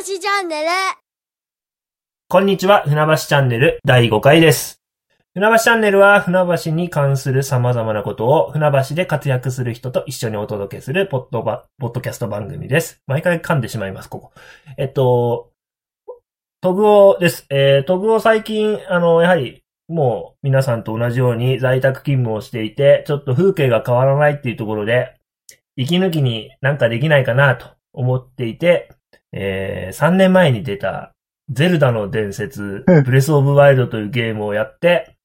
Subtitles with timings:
[0.00, 0.68] 橋チャンネル。
[2.30, 4.80] こんにちは、船橋チャンネル第5回です。
[5.34, 13.02] 船橋チャンネルは船橋に関する様々なことを船橋で活躍する人と一緒にお届けするポッドバ、ポッドキャスト番組です。
[13.06, 14.32] 毎回噛んでしまいます、ここ。
[14.78, 15.50] えっと、
[16.62, 17.44] トグオです。
[17.50, 25.18] えー、トグオ最近、あの、やはり、もう皆さんと同じように在宅勤務をしていて、ちょっと風景が変わらないっていうところで、
[25.76, 28.94] 息抜きになんかできないかなと思っていて、
[29.32, 31.12] えー、3年前に出た
[31.50, 35.16] ゼルダの伝説、うんブレスオブワイルドというゲームをやって、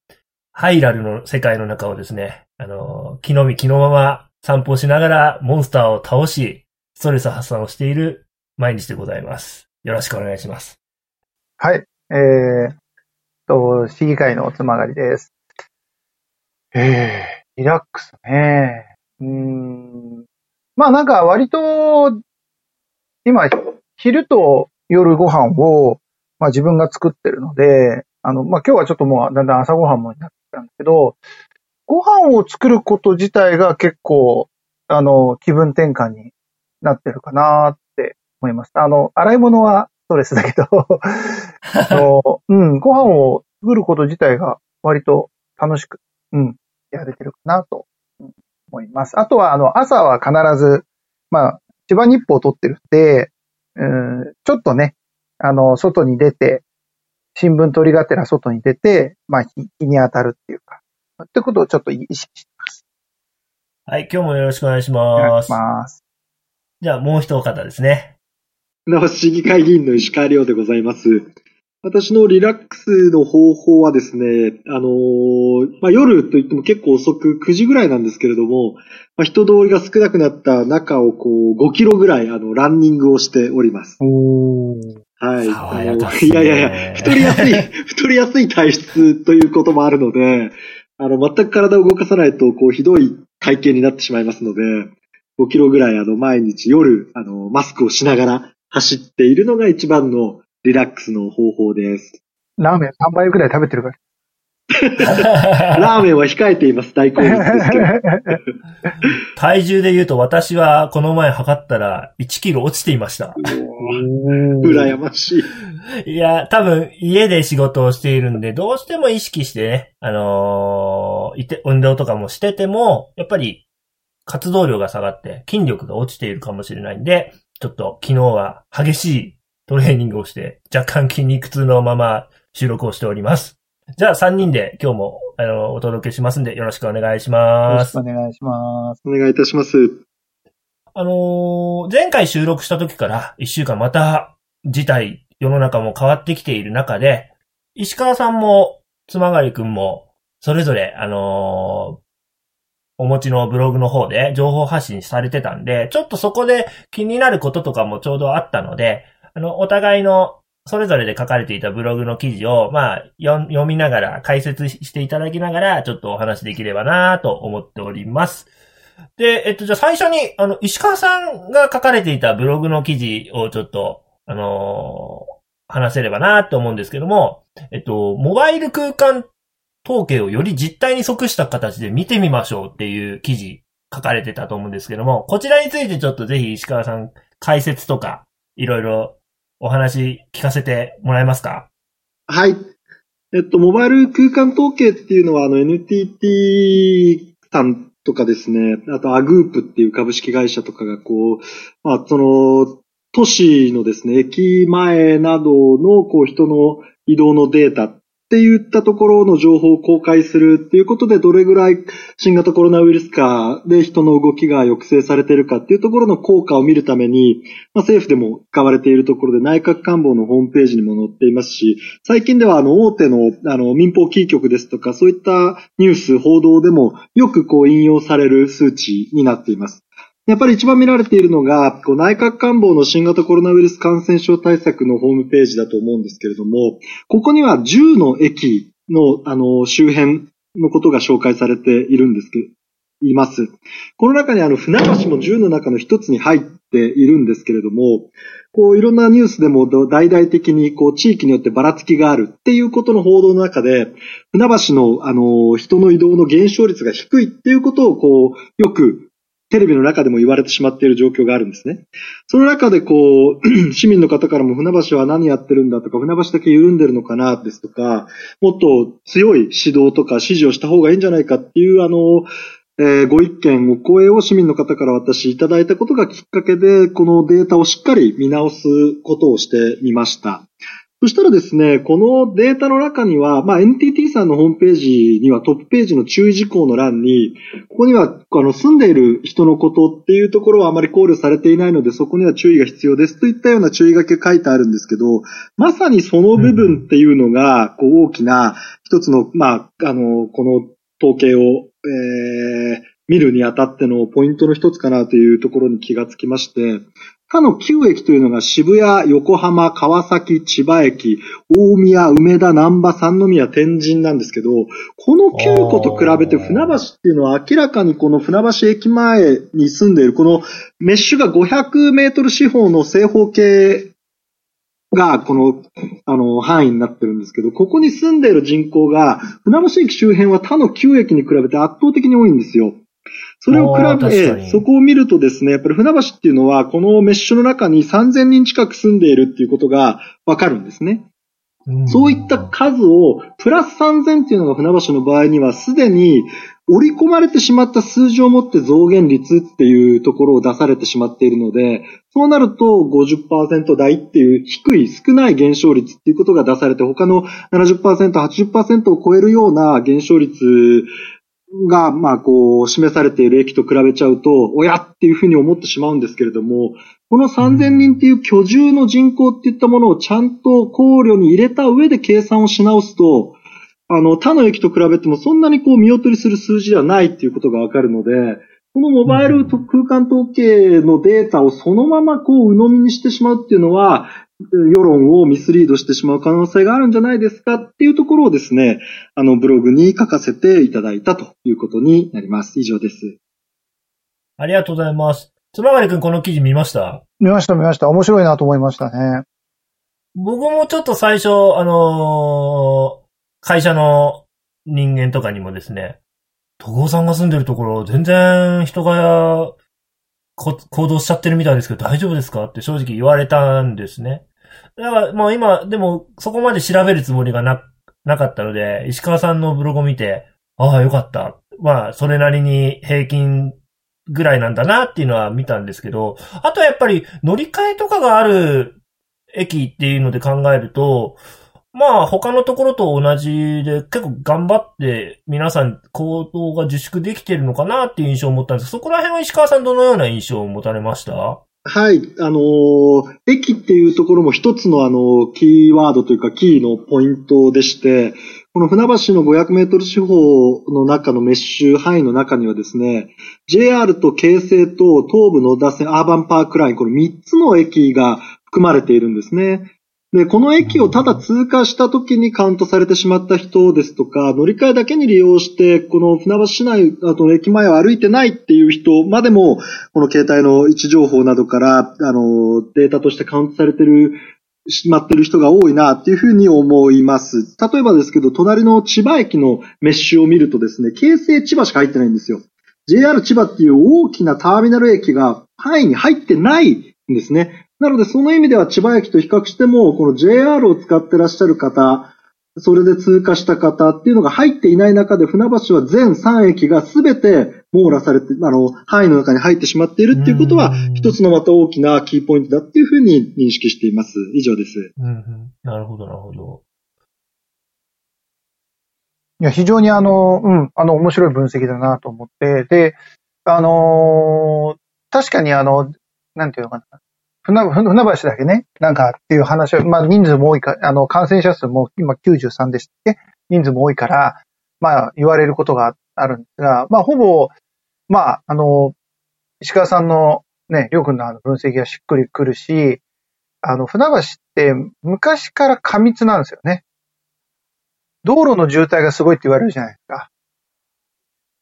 [0.51, 6.65] ハイラルの世界の中をですね、あのー、気のみ気のまま散歩しながらモンスターを倒し、
[6.95, 8.25] ストレス発散をしている
[8.57, 9.67] 毎日でございます。
[9.83, 10.79] よろしくお願いします。
[11.57, 11.85] はい。
[12.09, 12.75] えー、
[13.47, 15.33] と、市議会のつまがりです。
[16.73, 18.97] えー、リラックスね。
[19.19, 20.25] うーん。
[20.75, 22.21] まあなんか割と、
[23.25, 23.47] 今、
[23.97, 25.99] 昼と夜ご飯を、
[26.39, 31.15] まあ自分が作ってるので、あの、まあ今日はちょっともうだんだん朝ご飯もになってきたんだけど、
[31.85, 34.49] ご飯を作ること自体が結構、
[34.87, 36.31] あの、気分転換に
[36.81, 38.71] なってるかなって思います。
[38.73, 40.67] あの、洗い物はストレスだけど、
[41.89, 45.99] あのうん、ご飯を作ること自体が割と楽しく、
[46.31, 46.55] うん、
[46.91, 47.85] やれてるかなと
[48.71, 49.19] 思います。
[49.19, 50.85] あとは、あの、朝は必ず、
[51.31, 53.31] まあ、千葉日報を撮ってるんで、
[53.75, 54.95] うん、ちょっとね、
[55.37, 56.63] あの、外に出て、
[57.35, 60.81] 新聞取りがてら外に出て、まあ、日日に当たるっていうか、
[61.23, 62.85] ってことをちょっと意識してます。
[63.85, 65.81] はい、今日もよろしくお願いしお願いします。
[65.81, 66.03] ます。
[66.81, 68.17] じゃあもう一方ですね。
[68.85, 71.09] 船橋市議会議員の石川亮でございます。
[71.85, 83.99] 私のリラックスの方法はですね、あのーまあ、夜といっても結構遅く9時ぐらいなんですけれども、まあ、人通りが少なくなった中をこう5キロぐらいあのランニングをしております。
[85.19, 85.45] はい。
[85.45, 87.53] 爽やねのいやいやいや、太りやすい、
[87.85, 90.49] 太りやすい体質ということもあるので、
[90.97, 94.61] あの、全く体を動かさないと、こう、ひどい体型になってしまいますので、
[95.37, 102.23] 5キロぐらい、あの、毎日夜、あの、マスクをしながら走っているのが一番のリラックスの方法です。
[102.57, 103.95] ラーメン3杯ぐらい食べてるから。
[105.77, 107.85] ラーメンは控えています、大好物ですけど。
[109.35, 113.35] 体重で言うと私はこの前測ったら1キロ落ちていました。
[114.63, 115.43] 羨まし
[116.05, 116.13] い。
[116.13, 123.67] いや、多分家で仕事をしているんで、どうしても意識してね、あのーいて、運動とかもしてても、やっぱり
[124.25, 129.37] 活動量が下がって筋力が落ちているかもしれないんで、ちょっと昨日は激しい
[129.67, 133.57] トレーニングをして、若干筋肉痛のまま収録をしております。
[133.97, 137.99] じゃあ3人で今日も、あの、お届けしますんでよろしくお願いしよろますしく。
[137.99, 139.01] お願いします。
[139.05, 139.77] お願いいたします。
[140.93, 147.31] あのー前回収録した時から一週間また事態、世の中も変わってきている中で、
[147.73, 150.07] 石川さんも、つまがりくんも、
[150.39, 152.05] それぞれ、あのー
[152.97, 159.03] お持ちのブログの方で情報発信されてたんで、ちょっとそこで気になることとかもちょうどあったので、
[159.35, 168.47] あの、お互いのそれぞれで書かれていたブログの記事を、まあ、読みながら、解説していただきながら、ちょっとお話できればなと思っております。
[169.17, 175.35] で、えっと、じゃあ最初に、あの、石川さんが書かれていたブログの記事をちょっと、あのー
[175.67, 179.25] 話せればなと思うんですけども、えっと、モバイル空間
[179.87, 183.61] 統計をより実態に即した形で見てみましょうっていう記事
[183.93, 188.23] 書かれてたと思うんですけども、こちらについてちょっとぜひ石川さん解説とか、
[188.55, 189.17] いろいろ
[189.65, 191.71] お話聞かせてもらえますか？
[192.27, 192.55] はい。
[193.33, 201.37] えっと、モバイル空間統計っていうのは、あの、NTT さんとかですね、あと、アグープっていう株式会社とかが、こう、
[201.81, 202.77] まあ、その、
[203.11, 207.91] 都市のですね、駅前などの、こう、人の移動のデータ
[208.25, 211.77] っていったところの情報を公開するっていうことで、どれぐらい
[212.17, 217.43] 新型コロナウイルス化で人の動きが抑制されているかっていうところの効果を見るために、
[217.75, 229.84] まあ、政府でも使われているところで内閣官房のホームページにも載っていますし、最近ではあの大手のあの民放キー局ですとかそういったニュース、報道でもよくこう引用される数値になっています。
[230.27, 242.45] やっぱり一番見られているのが、こう内閣官房の新型コロナウイルス感染症対策のホームページだと思うんですけれども、ここには10の駅のあの周辺のことが紹介されているんですけど、
[243.01, 243.47] います。
[243.97, 246.39] この中にあの船橋も10の中の一つに入っ
[246.71, 248.09] ているんですけれども、
[248.51, 253.93] こういろんなニュースでも大々的にこう地域によってばらつきがあるっていうことの報道の中で、
[254.31, 259.04] 船橋のあの人の移動の減少率が低いっていうことをこうよく
[259.49, 261.85] テレビの中でも言われてしまっている状況があるんですね。
[262.27, 263.41] その中でこう、
[263.73, 265.81] 市民の方からも船橋は何やってるんだ？
[265.81, 267.37] とか、船橋だけ緩んでるのかな？
[267.37, 268.07] ですとか、
[268.41, 271.35] もっと強い指導とか指示をした方がいいんじゃないか？
[271.35, 272.25] っていうあの、
[272.77, 278.65] えー、ご意見、お声を市民の方から私いただいたことがきっかけで、このデータをしっかり見直す
[279.03, 280.45] ことをしてみました。
[281.01, 287.35] そしたらですね、このデータの中には、まあ、NTT さんのホームページにはトップページの注意事項の欄に、
[287.69, 295.21] ここにはあの住んでいる人のことっていうところはあまり考慮されていないので、そこには注意が必要ですといったような注意書きが書いてあるんですけど、
[295.57, 300.67] まさにその部分っていうのが、こう大きな一つの、まあ、あの、この
[301.01, 306.81] 統計をえー、見るにあたってのポイントの一つかなというところに気がつきまして、
[307.27, 311.19] 他の9駅というのが渋谷、横浜、川崎、千葉駅、
[311.55, 314.49] 大宮、梅田、南波、三宮、天神なんですけど、
[314.95, 320.43] この9個と比べて船橋っていうのは明らかにこの船橋駅前に住んでいるこの
[320.79, 323.95] メッシュが500メートル四方の正方形
[324.93, 325.63] が、この、
[326.05, 332.73] あの、範囲になってるんですけど、ここに住んでいる人口が、船橋駅周辺は他の9駅に比べて圧倒的に多いんですよ。
[333.45, 341.05] それを比べて、そこを見るとですね、やっぱり船橋っていうのは、このメッシュの中に3000人近く住んでいるっていうことがわかるんですね。
[341.85, 346.23] そういった数を、プラス3000っていうのが船橋の場合には、すでに
[346.67, 360.85] 織り込まれてしまった数字をもって増減率っていうところを出されてしまっているので、そうなると50%台っていう低い少ない減少率っていうことが出されて、他の70%、80%を超えるような減少率
[361.69, 366.73] が、まあ、こう、示されている駅と比べちゃうと、おやっていうふうに思ってしまうんですけれども、
[367.09, 373.35] この3000人っていう居住の人口っていったものをちゃんと考慮に入れた上で計算をし直すと、
[373.87, 378.11] あの、他の駅と比べてもそんなにこう見劣りする数字ではないっていうことがわかるので、
[378.73, 388.79] このモバイル空間統計のデータをそのままこう鵜呑みにしてしまうっていうのは、世論をミスリードしてしまう可能性があるんじゃないですかっていうところをですね、
[389.15, 392.59] あのブログに書かせていただいたということになります。
[392.59, 393.17] 以上です。
[394.37, 395.33] ありがとうございます。
[395.53, 397.03] つまがりくんこの記事見ました？
[397.19, 397.87] 見ました見ました。
[397.87, 399.23] 面白いなと思いましたね。
[400.15, 403.05] 僕もちょっと最初、あのー
[403.47, 404.25] 会社の
[404.65, 405.99] 人間とかにもですね、
[406.57, 409.53] 戸さんが住んでるところ、全然人が
[410.35, 412.45] 行動しちゃってるみたいですけど大丈夫ですか？
[412.45, 414.25] って正直言われたんですね。
[414.77, 417.63] だからもう今、でもそこまで調べるつもりがな、
[418.03, 420.25] なかったので、石川さんのブログを見て、
[420.57, 421.37] ああ、よかった。
[421.59, 423.53] まあ、それなりに平均
[424.09, 428.81] ぐらいなんだなっていうのは見たんですけど、あとはやっぱり乗り換えとかがある
[429.33, 431.17] 駅っていうので考えると、
[431.77, 441.41] まあ他のところと同じで結構頑張って皆さん行動が自粛できてるのかなっていう印象を持ったんですそこら辺は石川さんどのような印象を持たれました？
[441.67, 441.99] はい。
[442.19, 448.13] あのー、駅っていうところも一つのあの、キーワードというかキーのポイントでして、
[448.53, 453.15] この船橋の500メートル四方の中のメッシュ範囲の中にはですね、
[453.47, 459.71] JR と京成と東武野田線アーバンパークライン、この3つの駅が含まれているんですね。
[460.13, 469.57] で、この駅をただ通過した時にカウントされてしまった人ですとか、乗り換えだけに利用して、この船橋市内、あと駅前を歩いてないっていう人までも、
[469.93, 474.13] この携帯の位置情報などから、あの、データとしてカウントされてる
[474.67, 477.55] しまってる人が多いなっていうふうに思います。
[477.59, 482.41] 例えばですけど、隣の千葉駅のメッシュを見るとですね、京成千葉しか入ってないんですよ。
[482.87, 487.64] JR 千葉っていう大きなターミナル駅が範囲に入ってないんですね。
[487.79, 492.13] なので、その意味では千葉駅と比較しても、この JR を使ってらっしゃる方、
[492.57, 504.13] それで通過した方っていうのが入っていない中で、船橋は全3駅が全て網羅されて、あの、範囲の中に入ってしまっているっていうことは、一つのまた大きなキーポイントだっていうふうに認識しています。
[504.33, 504.93] 以上です。
[504.97, 506.61] うん、うん、なるほど、なるほど。
[509.41, 512.95] いや、非常にあの、うん、あの、面白い分析だなと思って、で、
[513.43, 514.79] あのー、
[515.11, 515.91] 確かにあの、
[516.35, 516.99] なんていうのかな、
[517.45, 523.19] 船、船橋だけね、なんかっていう話は、まあ人数も多いか、あの、感染者数も今93でしたっけ？
[523.49, 524.41] 人数も多いから、
[524.79, 527.49] まあ言われることがあるんですが、まあほぼ、
[528.07, 528.93] まあ、あの、
[529.59, 533.01] 石川さんのね、りょうくんのあの分析がしっくりくるし、
[533.61, 534.21] あの、船橋っ
[534.55, 534.73] て
[535.03, 536.83] 昔から過密なんですよね。
[538.23, 540.29] 道路の渋滞がすごいって言われるじゃないですか。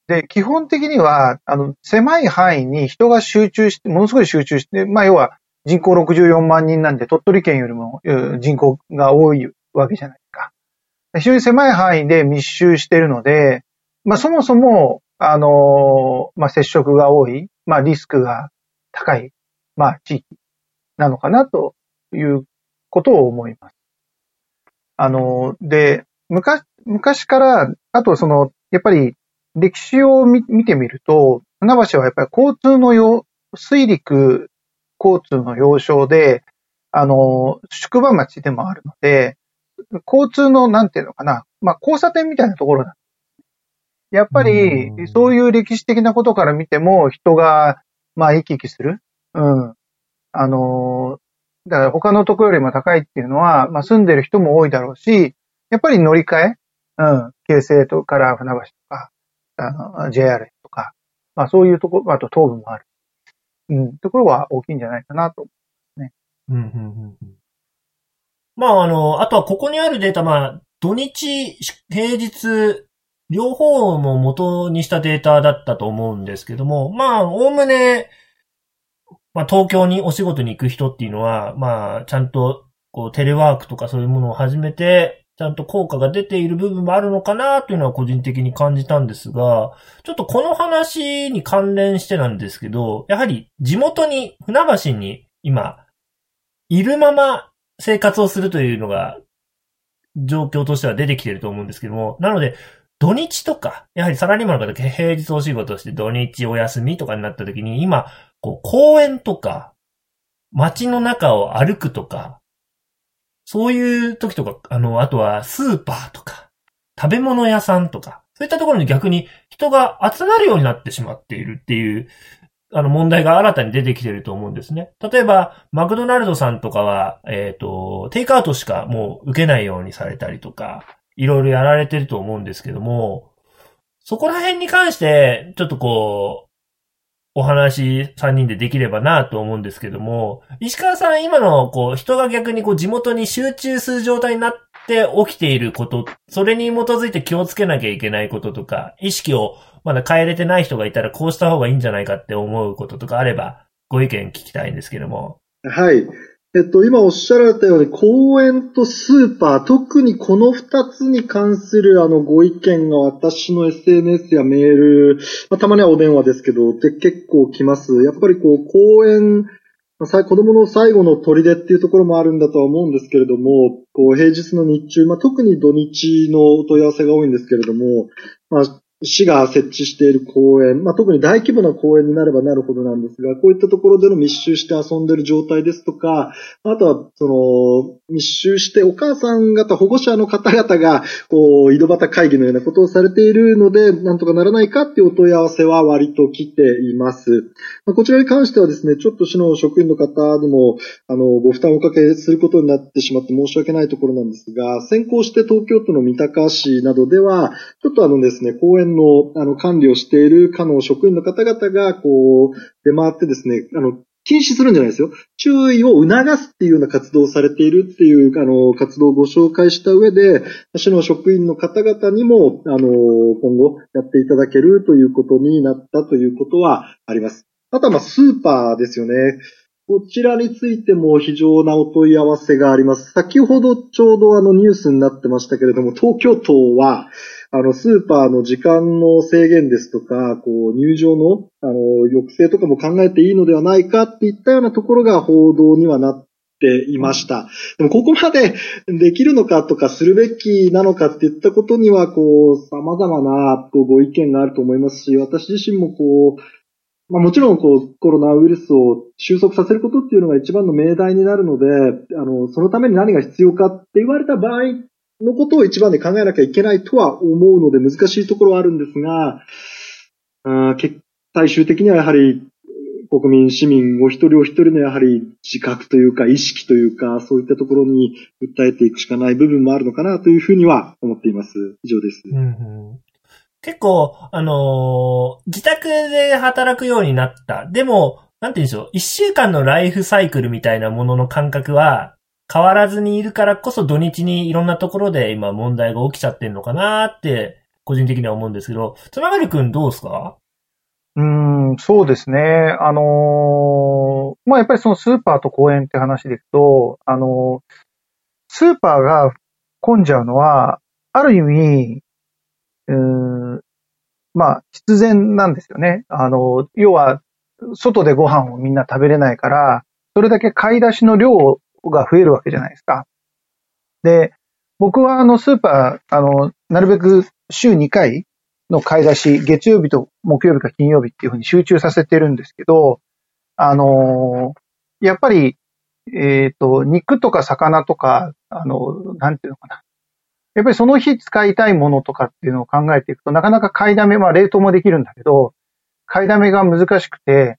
[0.07, 8.01] で、基本的には、あの、狭い範囲に人が集中して、ものすごい集中して、まあ、要は、人口64万人なんで、鳥取県よりも
[8.39, 10.51] 人口が多いわけじゃないか。
[11.17, 13.63] 非常に狭い範囲で密集しているので、
[14.03, 17.47] まあそもそも、あの、まあ接触が多い。
[17.65, 18.49] まあリスクが
[18.91, 19.31] 高い、
[19.75, 20.25] まあ地域
[20.97, 21.75] なのかなと
[22.13, 22.43] いう
[22.89, 23.75] ことを思います。
[24.97, 29.15] あの、で、昔、昔から、あとその、やっぱり
[29.55, 34.49] 歴史を見てみると、船橋はやっぱり交通の要、水陸
[35.03, 36.43] 交通の要衝で、
[36.91, 39.37] あの、宿場町でもあるので、
[40.05, 42.95] 交通の、なんていうのかな、まあ、交差点みたいなところだ。
[44.11, 47.81] やっぱり、そういう歴史的なことから見ても、人が、
[48.15, 48.99] まあ、行き来する。
[49.33, 49.73] うん。
[50.31, 51.19] あの、
[51.67, 55.33] だから他のところよりも高いっていうのは、まあ、住んでる人も多いだろうし、
[55.69, 56.55] やっぱり乗り換え、
[56.97, 59.11] うん、京成とから船橋とか、
[59.57, 59.71] あ
[60.05, 60.93] の、JR とか、
[61.35, 62.85] まあそういうところ、あと東部もある。
[63.69, 66.13] うん、ところは大きいんじゃないかなと思いますね。
[66.49, 67.35] うん、うん、うん。
[68.55, 71.57] まああの、あとはここにあるデータ、まあ、土日、
[71.89, 72.85] 平日、
[73.29, 78.09] 両方も元にしたデータだったと思うんですけども、まあ、おおむね、
[79.33, 89.71] まあ、東京にお仕事に行く人っていうのは、まあ、ちゃんと、こう、テレワークとかそういうものを始めて、ちゃんと効果が出ている部分もあるのかなというのは個人的に感じたんですが、
[90.03, 95.77] ちょっとこの話に関連してなんですけど、やはり地元に、船橋に今、
[96.69, 99.17] いるまま生活をするというのが、
[100.15, 102.55] 状況としては出てきていると思うんですけども、なので、
[102.99, 108.05] 土日とか、やはりサラリーマンの方平日お仕事して土日お休みとかになった時に、今、
[108.39, 109.73] こう、公園とか、
[110.51, 112.39] 街の中を歩くとか、
[113.53, 116.49] そういう時とか、あの、あとはスーパーとか、
[116.99, 122.07] 食べ物屋さんとか、そういったところに逆に人が集まるようになってしまっているっていう、
[122.73, 124.93] あの問題が新たに出てきてると思うんですね。
[124.99, 130.83] 例えば、マクドナルドさんとかは、えっ、ー、と、テイクアウトしかもう受けないようにされたりとか、
[131.15, 133.33] いろいろやられてると思うんですけども、
[133.99, 136.52] そこら辺に関して、ちょっとこう、
[137.35, 144.53] お話三人でできればなと思うんですけども、石川さん今のこう人が逆にこう地元に集中する状態になっ
[144.87, 155.37] て起きていること、それに基づいて気をつけなきゃいけないこととか、意識をまだ変えれてない人がいたらこうした方がいいんじゃないかって思うこととかあれば、ご意見聞きたいんですけども。
[155.63, 156.07] はい。
[156.55, 165.17] えっと、今おっしゃられたように、公園とスーパー、特にこの二つに関するあのご意見が私の SNS やメール、
[165.49, 168.03] まあ、たまにはお電話ですけど、で結構来ます。
[168.03, 169.47] やっぱりこう、公園、
[169.97, 178.09] 子供の最後の砦っていうところもあるんだとは思うんですけれども、こう、平日の日中、まあ、特に土日のお問い合わせが多いんですけれども、
[178.51, 186.33] まあ、市が設置している公園、まあ、特に大規模な公園になればなるほどなんですが、こういったところでの密集して遊んでる状態ですとか、
[186.63, 197.53] あとは、その、密集してお母さん方、保護者の方々が、こう、井戸端会議のようなことをされているので、なんとかならないかっていうお問い合わせは割と来ています。
[197.85, 215.11] まあ、こちらに関してはですね、ちょっと市の職員の方にも、あの、ご負担をおかけすることになってしまって申し訳ないところなんですが、先行して東京都の三鷹市などでは、ちょっとあのですね、公園の、あの、管理をしている課の職員の方々が、こう、出回ってですね、あの、禁止するんじゃないですよ。
[215.37, 220.43] 注意を促すっていうような活動をされているっていう、あの、活動をご紹介した上で、
[220.77, 227.45] 市の職員の方々にも、あの、今後やっていただけるということになったということはあります。
[227.71, 229.13] あとは、ま、スーパーですよね。
[229.85, 233.11] こちらについても非常なお問い合わせがあります。
[233.11, 237.09] 先ほどちょうどあのニュースになってましたけれども、東京都は、
[237.55, 241.73] あの、スーパーの時間の制限ですとか、こう、入場の、あの、
[242.09, 246.27] 抑制とかも考えていいのではないかっていったようなところが報道にはなっ
[246.59, 247.47] ていました。
[247.77, 248.55] でも、ここまで
[248.87, 256.41] できるのかとか、するべきなのかっていったことには、こう、様々な、こう、ご意見があると思いますし、私自身もこう、
[257.09, 261.67] まあもちろんこうコロナウイルスを収束させることっていうのが一番の命題になるので、
[262.17, 264.61] あの、そのために何が必要かって言われた場合
[265.23, 269.41] のことを一番で考えなきゃいけないとは思うので難しいところはあるんですが、
[270.43, 270.75] あ
[271.35, 272.41] 最終的にはやはり
[273.09, 281.77] 国民、市民お一人お一人のやはり自覚というか意識というか、そういったところに訴えていくしかない部分もあるのかなというふうには思っています。
[281.83, 282.23] 以上です。
[282.25, 282.99] うんうん、
[283.61, 287.67] 結構、あのー、自宅で働くようになった。
[287.67, 288.89] でも、なんて言うんでしょう。
[288.93, 292.12] 一週間のライフサイクルみたいなものの感覚は、
[292.53, 300.37] 変わらずにいるからこそ土日にいろんなところで今問題が起きちゃってんのかなって、個人的には思うんですけど、つながりくんどうですか？
[301.15, 302.77] うん、そうですね。
[302.79, 307.73] あのー、まあ、やっぱりそのスーパーと公園って話でいくと、あのー、
[308.49, 309.33] スーパーが
[309.79, 310.79] 混んじゃうのは、
[311.11, 312.01] ある意味、
[312.87, 313.61] うん、
[314.33, 316.05] まあ、必然なんですよね。
[316.07, 317.21] あの、要は、
[317.75, 319.83] 外でご飯をみんな食べれないから、
[320.15, 323.05] それだけ買い出しの量をが増えるわけじゃないですか。
[324.03, 324.33] で、
[324.79, 328.25] 僕はあのスーパー、あの、なるべく週2回
[328.69, 332.99] の買い出し、月曜日と木曜日か金曜日っていうふうに集中させてるんですけど、
[333.55, 334.53] あの
[334.99, 335.57] やっぱり、
[336.13, 339.83] えっ、と、肉とか魚とか、あの、なんていうのかな。
[340.55, 345.53] やっぱりその日使いたいものとかっていうのを考えていくと、なかなか買いだめ、まあ冷凍もできるんだけど、
[346.05, 347.57] 買いだめが難しくて、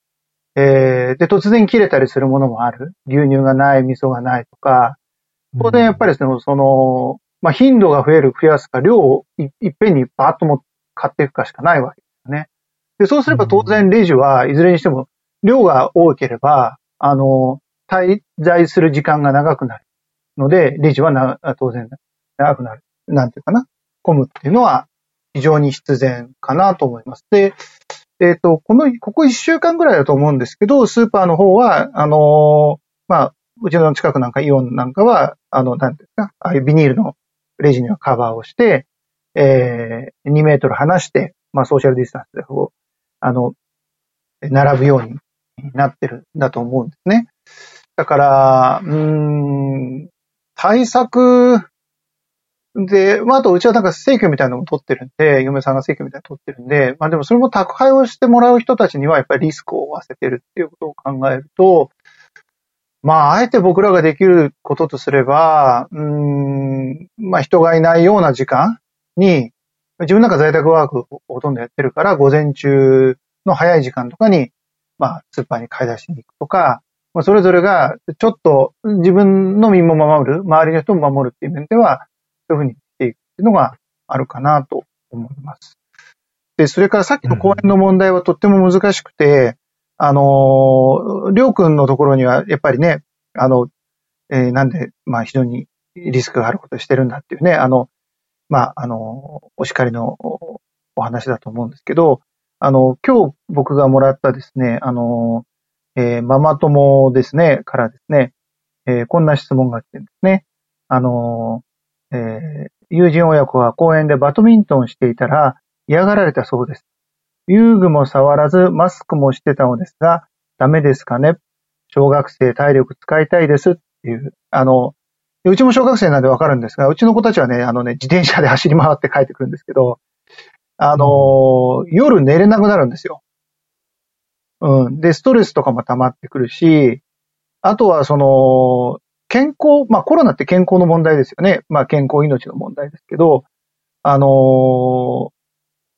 [0.56, 2.92] えーで、突然切れたりするものもある。
[3.06, 4.96] 牛乳がない、味噌がないとか、
[5.60, 10.62] 当然やっぱりその、その、まあ、頻度が増える、増やすか、量をいいっぺんにバーッとも
[10.94, 12.48] 買っていくかしかないわけですよね。
[12.98, 15.08] で、そうすれば当然レジはいずれにしても
[15.42, 19.84] 量が多ければ、あの、滞在する時間が長くなる
[20.38, 21.88] ので、レジはな当然
[22.38, 22.82] 長くなる。
[23.06, 23.66] なんていうかな。
[24.02, 24.86] 混むっていうのは
[25.34, 27.24] 非常に必然かなと思います。
[27.30, 27.54] で、
[28.24, 37.16] えっ、と、この、ここ1週間ぐらいだと思うんですけど、スーパーの方は、あのまあ、うちの近くなんかイオンなんかは、あの、なんていうか、ああいうビニールの
[37.58, 38.86] レジにはカバーをして、
[39.34, 42.44] えー、2メートル離して、まあ、ソーシャルディスタンスで、
[43.20, 43.52] あの、
[44.40, 45.18] 並ぶように
[45.74, 47.28] なってるんだと思うんですね。
[47.96, 50.08] だから、うん、
[50.54, 51.60] 対策
[52.74, 61.90] で、まあ、あとうちはなんか正規みたいなのも取ってるんで、嫁さんが正規みたいなの取ってるんで、まあでもそれも宅配をしてもらう人たちにはやっぱりリスクを負わせてるっていうことを考えると、
[63.02, 68.78] まあ、あえて僕らができることとすれば、うん、まあ人がいないような時間
[69.16, 69.52] に、
[70.00, 73.16] 自分なんか在宅ワークをほとんどやってるから、午前中
[73.46, 74.50] の早い時間とかに、
[74.98, 82.06] まあ、スーパーに買い出しに行くとか、まあ、それぞれがちょっと自分の身も守る、周りの人も守るっていう面では、
[82.48, 83.74] そういうふうにしていくっていうのが
[84.06, 85.78] あるかなと思います。
[86.56, 89.56] で、それからさっきの公園の問題はとっても難しくて、
[89.96, 93.02] あの、りょうくんのところにはやっぱりね、
[93.34, 93.68] あの、
[94.30, 97.88] えーなんで、まあ非常にリスクがあることをしてるんだっていうね、あの、
[98.48, 100.60] まあ、あの、お叱りのお
[100.96, 102.20] お話だと思うんですけど、
[102.60, 105.44] あの、今日僕がもらったですね、あの、
[105.96, 108.32] えーママ友ですね、からですね、
[108.86, 110.44] えーこんな質問が来てるんですね。
[110.88, 111.62] あの、
[112.14, 115.56] えー友人親子は公園でバドミントンしていたら
[115.88, 116.84] 嫌がられたそうです。
[117.48, 121.36] 遊具も触らずマスクもしてたのですが、ダメですかね
[121.88, 124.94] 小学生体力使いたいですっていう、あの、
[125.44, 129.98] うちも小学生なんでわかるんですが、うちの子たちはね、あのね、自転車で走り回って帰ってくるんですけど、
[130.76, 133.22] あの、夜寝れなくなるんですよ。
[134.60, 135.00] うん。
[135.00, 137.02] で、ストレスとかも溜まってくるし、
[137.60, 139.00] あとはその、
[139.34, 141.62] 健康、まあコロナって健康の問題ですよね。
[141.68, 143.42] まあ健康命の問題ですけど、
[144.04, 145.32] あの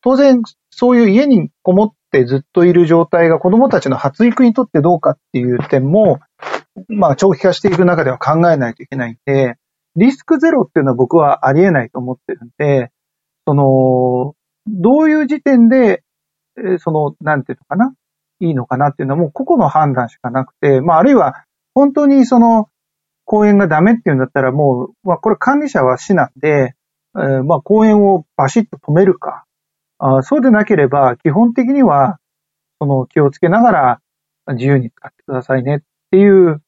[0.01, 6.21] 当然そういう家にこもってずっといる状態が子供たちの発育にとってどうかっていう点も、
[6.89, 9.57] まあ長期化していく中では考えないといけないんで、
[9.97, 12.91] リスクゼロっていうのは僕はありえないと思ってるんで、
[13.47, 14.35] その、
[14.67, 16.03] どういう時点で、
[16.79, 17.93] その、なんていうのかな、
[18.41, 21.45] いいのかなっていうのはもう個々の判断しかなくて、まああるいは
[21.75, 22.71] 本当にその、
[23.27, 26.75] 公園がダメっていうんだったらもう、まあこれ管理者は市なんで、
[27.15, 29.45] えーまあ公園をバシッと止めるか、
[29.99, 32.19] あーそうでなければ基本的には、
[32.81, 34.01] その気をつけながら
[34.55, 36.63] 自由に使ってくださいねっていう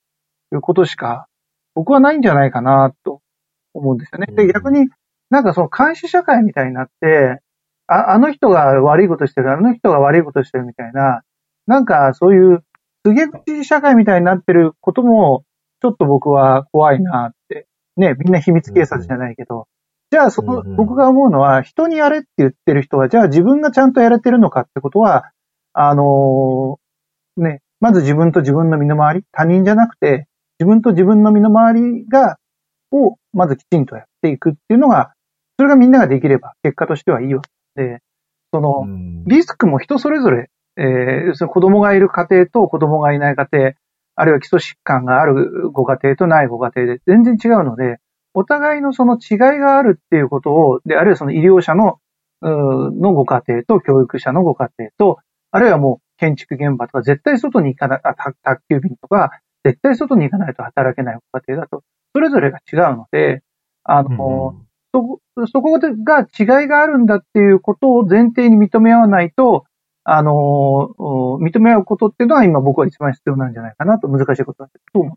[0.61, 1.29] ことしか
[1.75, 3.21] 僕はないんじゃないかなと
[3.75, 4.27] 思うんですよね。
[4.35, 4.89] で、うん逆に
[5.31, 7.41] なんかその監視社会みたいになって、
[7.87, 11.23] ああの人が悪いことしてる、あの人が悪いことしてるみたいな、
[11.67, 12.65] なんかそういう
[13.05, 15.45] 告げ口社会みたいになってることも、
[15.81, 17.67] ちょっと僕は怖いなって。
[17.97, 19.67] ね、みんな秘密警察じゃないけど。
[20.11, 25.31] じゃあそこうんうん、僕が思うのは、人にやれって言ってる人は、じゃあ自分がちゃんとやれてるのかってことは、
[25.75, 30.27] あのーね、まず自分と自分の身の回り、他人じゃなくて、
[30.59, 32.39] 自分と自分の身の回りが、
[32.91, 35.13] を、まずきちんとやっていくっていうのが、
[35.59, 37.43] それがみんなができれば、結果としてはいいわ
[37.77, 37.99] けで、
[38.53, 39.25] その、うん。
[39.27, 43.73] リスクも人それぞれ、えー子供がいる家庭と子供がいない家庭、
[44.21, 47.99] あるいは基礎疾患があるご家庭とないご家庭で全然違うので、
[48.35, 51.99] お互いのその違いがあるっていうことを、で、あるいはその医療者の、
[52.43, 55.19] のご家庭と教育者のご家庭と、
[55.51, 59.31] あるいはもう建築現場とか絶対外に行かない、あ、宅宅急便とか、
[59.65, 63.43] 絶対外に行かないと働けないご家庭だと、それぞれが違うので、
[63.85, 65.21] あの、うんそこ、
[65.53, 69.65] そこが違いがあるんだっていうことを前提に認め合わないと、
[70.11, 75.15] あの、お認め合うことっていうのは今僕は一番必要なんじゃないかなと、難しいことだと思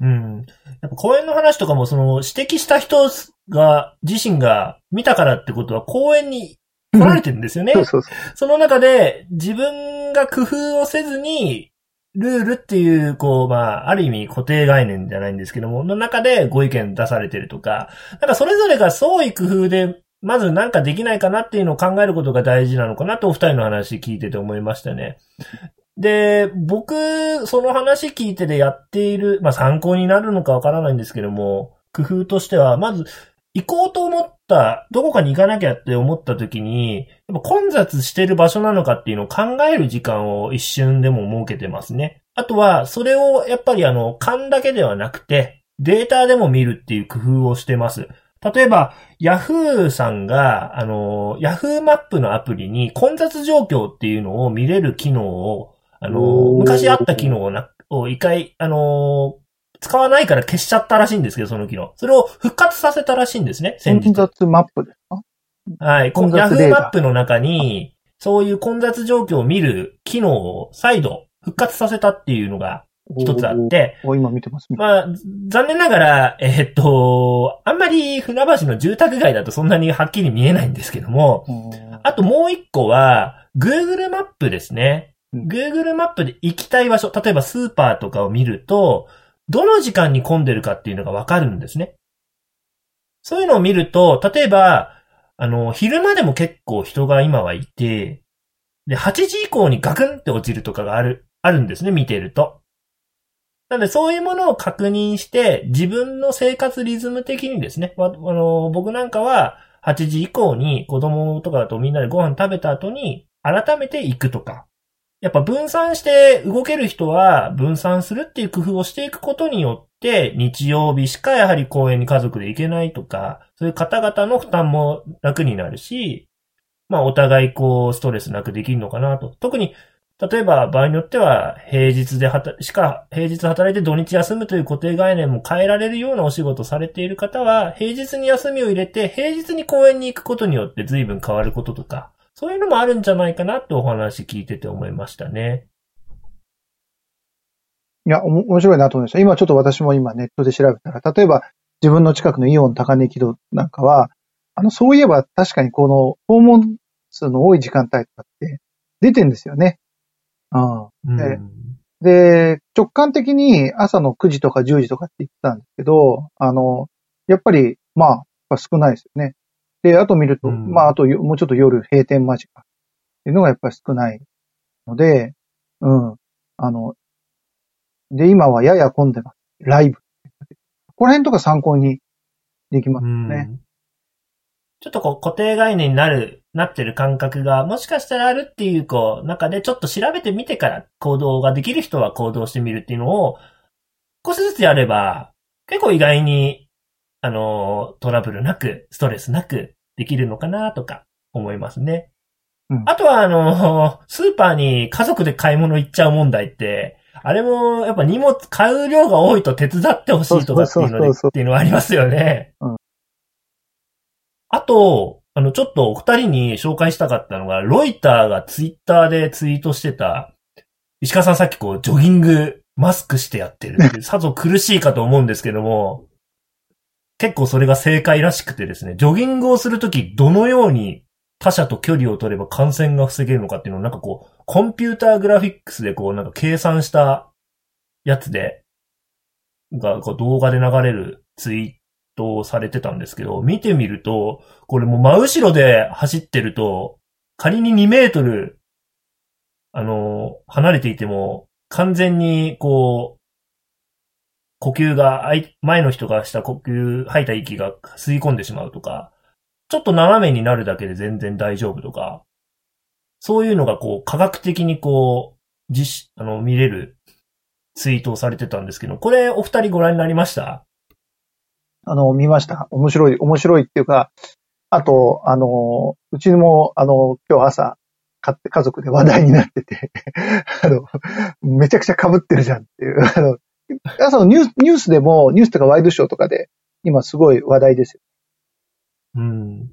[0.00, 0.04] う。
[0.04, 0.46] うん。
[0.80, 3.08] やっぱ公園の話とかも、その、指摘した人
[3.48, 6.58] が、自身が見たからってことは、公園に
[6.92, 7.72] 来られてるんですよね。
[7.72, 8.14] そうそうそう。
[8.34, 11.70] その中で自分が工夫をせずに、
[12.14, 17.88] ルールっていう、こう、まあ、ある意味固定概念じゃないんですけども、の中でご意見出されてるとか、
[18.20, 25.18] なんかそれぞれが創意工夫で、まずなんかできないかなっていうのを考えることが大事なのかなとお二人の話聞いてて思いましたね。
[25.96, 33.04] で、僕、その話聞いてでやっている、まあ参考になるのかわからないんですけども、工夫としては、まず、
[33.54, 42.22] 行こうと思った、どこかに行かなきゃって思った時に、やっぱ混雑してる場所なのかっていうのを考える時間を一瞬でも設けてますね。
[42.34, 48.08] あとは、それをやっぱりあの、勘だけではなくて、データでも見るっていう工夫をしてます。
[48.42, 56.20] 例えば、Yahoo さんが、あの、Yahoo マップのアプリに混雑状況っていうのを見れる機能を、あの、
[56.58, 59.36] 昔あった機能をな、を一回、あの、
[59.80, 61.92] 使わないから消しちゃったらしいんですけど、その機能。
[61.96, 64.14] それを復活させたらしいんですね、先日混。
[64.14, 65.22] 雑マップですか？
[65.78, 66.12] はい。
[66.12, 72.84] 混ヤフー雑データマップの中に、そういう混雑状況を見る機能を再度復活させたっていうのが
[73.16, 74.68] 一つあって、今見てます。
[74.70, 75.06] まあ、
[75.48, 85.14] 残念ながら、えーっと、あんまり船橋の住宅街だとそんなにはっきり見えないんですけども、うんあともう一個は、Google マップですね。
[85.32, 89.08] うん Google マップで行きたい場所、例えばスーパーとかを見ると、
[89.48, 91.94] どの時間に混んでるかっていうのがわかるんですね。
[93.22, 94.90] そういうのを見ると、例えば、
[95.36, 98.22] あの、昼間でも結構人が今はいて、
[98.86, 102.61] で、8時以降にガクンって落ちるとかがある、あるんですね、見てると。
[103.72, 114.66] なので、そういうものを確認して、自分の生活リズム的にですね、あの、僕なんかは、8時以降に子供とかとみんなでご飯食べた後に、改めて行くとか。
[115.22, 126.28] やっぱ分散して動ける人は分散するっていう工夫をしていくことによって、日曜日しかやはり公園に家族で行けないとか、そういう方々の負担も楽になるし、
[126.90, 129.34] まあお互いこうストレスなくできるのかなと。
[129.40, 129.74] 特に、
[130.30, 145.66] 例えば場合によっては平日で働、しか平日働いて土日休むという固定概念も変えられるようなお仕事されている方は、平日に休みを入れて、平日に公園に行くことによって随分変わることとか、そういうのもあるんじゃないかなってお話聞いてて思いましたね。
[148.06, 149.18] いや、面白いなと思いました。
[149.18, 151.42] 今ちょっと私も今ネットで調べたら、例えば
[151.82, 154.08] 自分の近くのイオン高値軌道なんかは、
[154.54, 156.76] あの、そういえば確かにこの訪問
[157.10, 158.60] 数の多い時間帯とかって
[159.00, 159.80] 出てるんですよね。
[160.52, 161.20] ああうん。
[161.20, 161.38] え
[162.02, 166.88] で、直感的に朝の9時とか10時とかって言ってたんですけど、あの、
[167.28, 169.34] やっぱり、まあ、やっぱ少ないですよね。
[169.82, 172.64] で、あと見ると、うんまあ、あとよもうちょっと夜閉店間近っ
[173.24, 174.20] ていうのがやっぱり少ない
[174.86, 175.34] ので、
[175.80, 176.16] うん。
[176.56, 176.94] あの、
[178.10, 179.36] で、今はやや混んでます。
[179.60, 179.96] ライブ。
[179.96, 182.00] ここら辺とか参考に
[182.70, 183.46] できますよね。
[183.48, 183.60] うん
[184.82, 193.38] ちょっとこう固定概念になる、なってる感覚がもしかしたらあるっていうこう、中でちょっと調べてみてから行動ができる人は行動してみるっていうのを
[194.26, 195.32] 少しずつやれば
[195.66, 196.68] 結構意外に
[197.24, 202.10] あの、トラブルなく、ストレスなくできるのかなとか思いますね。
[202.68, 212.54] うんあとはあの、スーパーに家族で買い物行っちゃう問題って、あれもやっぱ荷物買う量が多いと手伝ってほしいとかっていうので、っていうのはありますよね。
[212.60, 212.76] うん
[214.54, 220.34] あと、あの、ちょっとお二人に紹介したかったのが、ロイターがツイッターでツイートしてた、
[221.00, 226.06] 石川さんさっきこう、ジョギング、マスクしてやってるっていう、 さぞ苦しいかと思うんですけども、
[227.18, 231.04] 結構それが正解らしくてですね、ジョギングをするとき、どのように
[231.38, 237.30] 他者と距離を取れば感染が防げるのかっていうのをなんかこう、コンピューターグラフィックスでこう、なんか計算した
[238.04, 238.64] やつで、
[239.72, 241.81] が、こう動画で流れるツイー
[242.22, 246.98] トをされてたんですけど、見てみると、これもう真後ろで走ってると、
[247.36, 248.58] 仮に2メートル、
[249.72, 253.20] あの、離れていても、完全にこう、
[254.60, 255.32] 呼吸が、
[255.62, 259.12] 前の人がした呼吸、吐いた息が吸い込んでしまうとか、
[259.68, 262.22] ちょっと斜めになるだけで全然大丈夫とか、
[263.18, 266.96] そういうのがこう、科学的にこう、実、あの、見れる
[267.74, 270.64] ツイートをされてたんですけど、これお二人ご覧になりました？
[271.84, 272.68] あの、見ました。
[272.70, 274.10] 面白い、面白いっていうか、
[274.70, 277.76] あと、あの、うちも、あの、今日朝、
[278.20, 279.90] 買って家族で話題になってて、
[280.62, 280.84] あの、
[281.42, 283.36] めちゃくちゃ被ってるじゃんっていう、あの、
[283.98, 286.48] 朝のニュース、ニュースでも、ニュースとかワイドショーとかで、
[286.84, 288.00] 今すごい話題ですよ。
[289.16, 289.70] うん。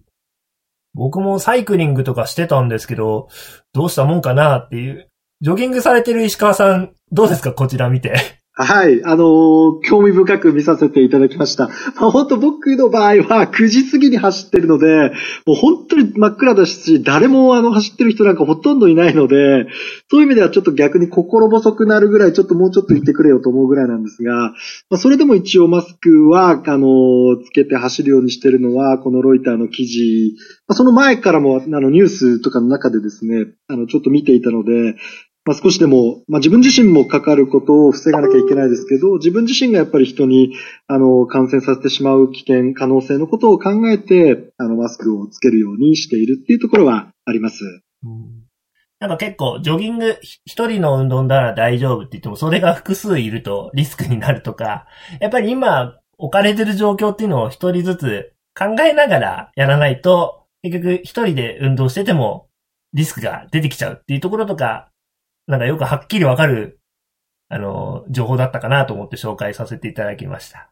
[0.96, 3.30] 僕もサイクリングとかしてたんですけど、
[3.74, 5.10] どうしたもんかなっていう。
[5.42, 7.54] ジョギングされてる石川さん、どうですか？
[7.54, 8.39] こちら見て。
[8.62, 9.02] はい。
[9.06, 11.70] あのー興味深く見させていただきました。
[11.96, 15.12] まあ、本当僕の場合は9時過ぎに走ってるので、
[15.46, 19.68] もう本当に真っ暗だし、誰もあの走ってる人なんかほとんどいないので、
[20.12, 24.52] そういう意味ではちょっと逆に心細くなるぐらい、ちょっともうちょっといてくれよと思うぐらいなんですが、ま
[24.92, 30.34] あ、それでも一応マスクは、あのーつけて走るようにしてるのは、このロイターの記事、
[30.68, 34.96] まあ、その前からも、あの、ニュースとかの中でですね、あの、ちょっと見ていたので、
[35.50, 40.54] まあ、少しでも、まあ、自分自身もかかることを防がなきゃいけないですけど、自分自身がやっぱり人に、
[40.86, 47.64] あの、感染させてしまう危険、可能性のことを考えて、あの、マスクをつけるようにしているっていうところはあります。
[49.00, 54.86] なんか結構、ジョギング、一人の運動なら大丈夫って言っても、それが複数いるとリスクになるとか、
[55.20, 62.50] やっぱり今置かれてる状況っていうのを一人ずつ考えながらやらないと、結局一人で運動してても
[62.94, 64.92] リスクが出てきちゃうっていうところとか、
[65.50, 66.80] なんかよくはっきりわかる、
[67.48, 70.70] あの、情報だったかなと思って紹介させていただきました。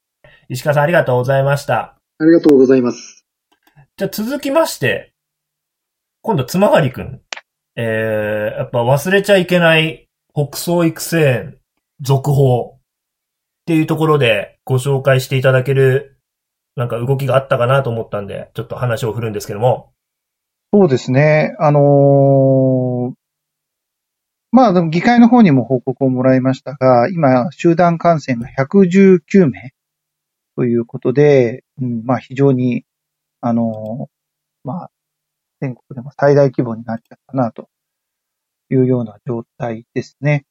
[0.50, 1.98] 石川さんありがとうございました。
[2.20, 3.26] ありがとうございます。
[3.98, 5.14] じゃあ続きまして、
[6.22, 7.22] 今度、つまがりくん。
[7.76, 11.58] えー、やっぱ忘れちゃいけない北総育成園
[12.02, 12.80] 続報っ
[13.66, 16.20] ていうところでご紹介していただける
[16.76, 19.92] なんか動きがあったかなと思ったんで、ちょっと話を振るんですけども。
[20.72, 21.56] そうですね。
[21.58, 23.27] あのー
[24.52, 29.74] まあ、でも議会の方にも報告をもらいましたが、今、集団感染が119名
[30.56, 32.86] ということで、うん、まあ、非常に、
[33.42, 34.10] あの
[34.64, 34.92] まあ、
[35.62, 37.70] 全国でも最大規模になっちゃったな、と
[38.70, 40.46] いうような状態ですね。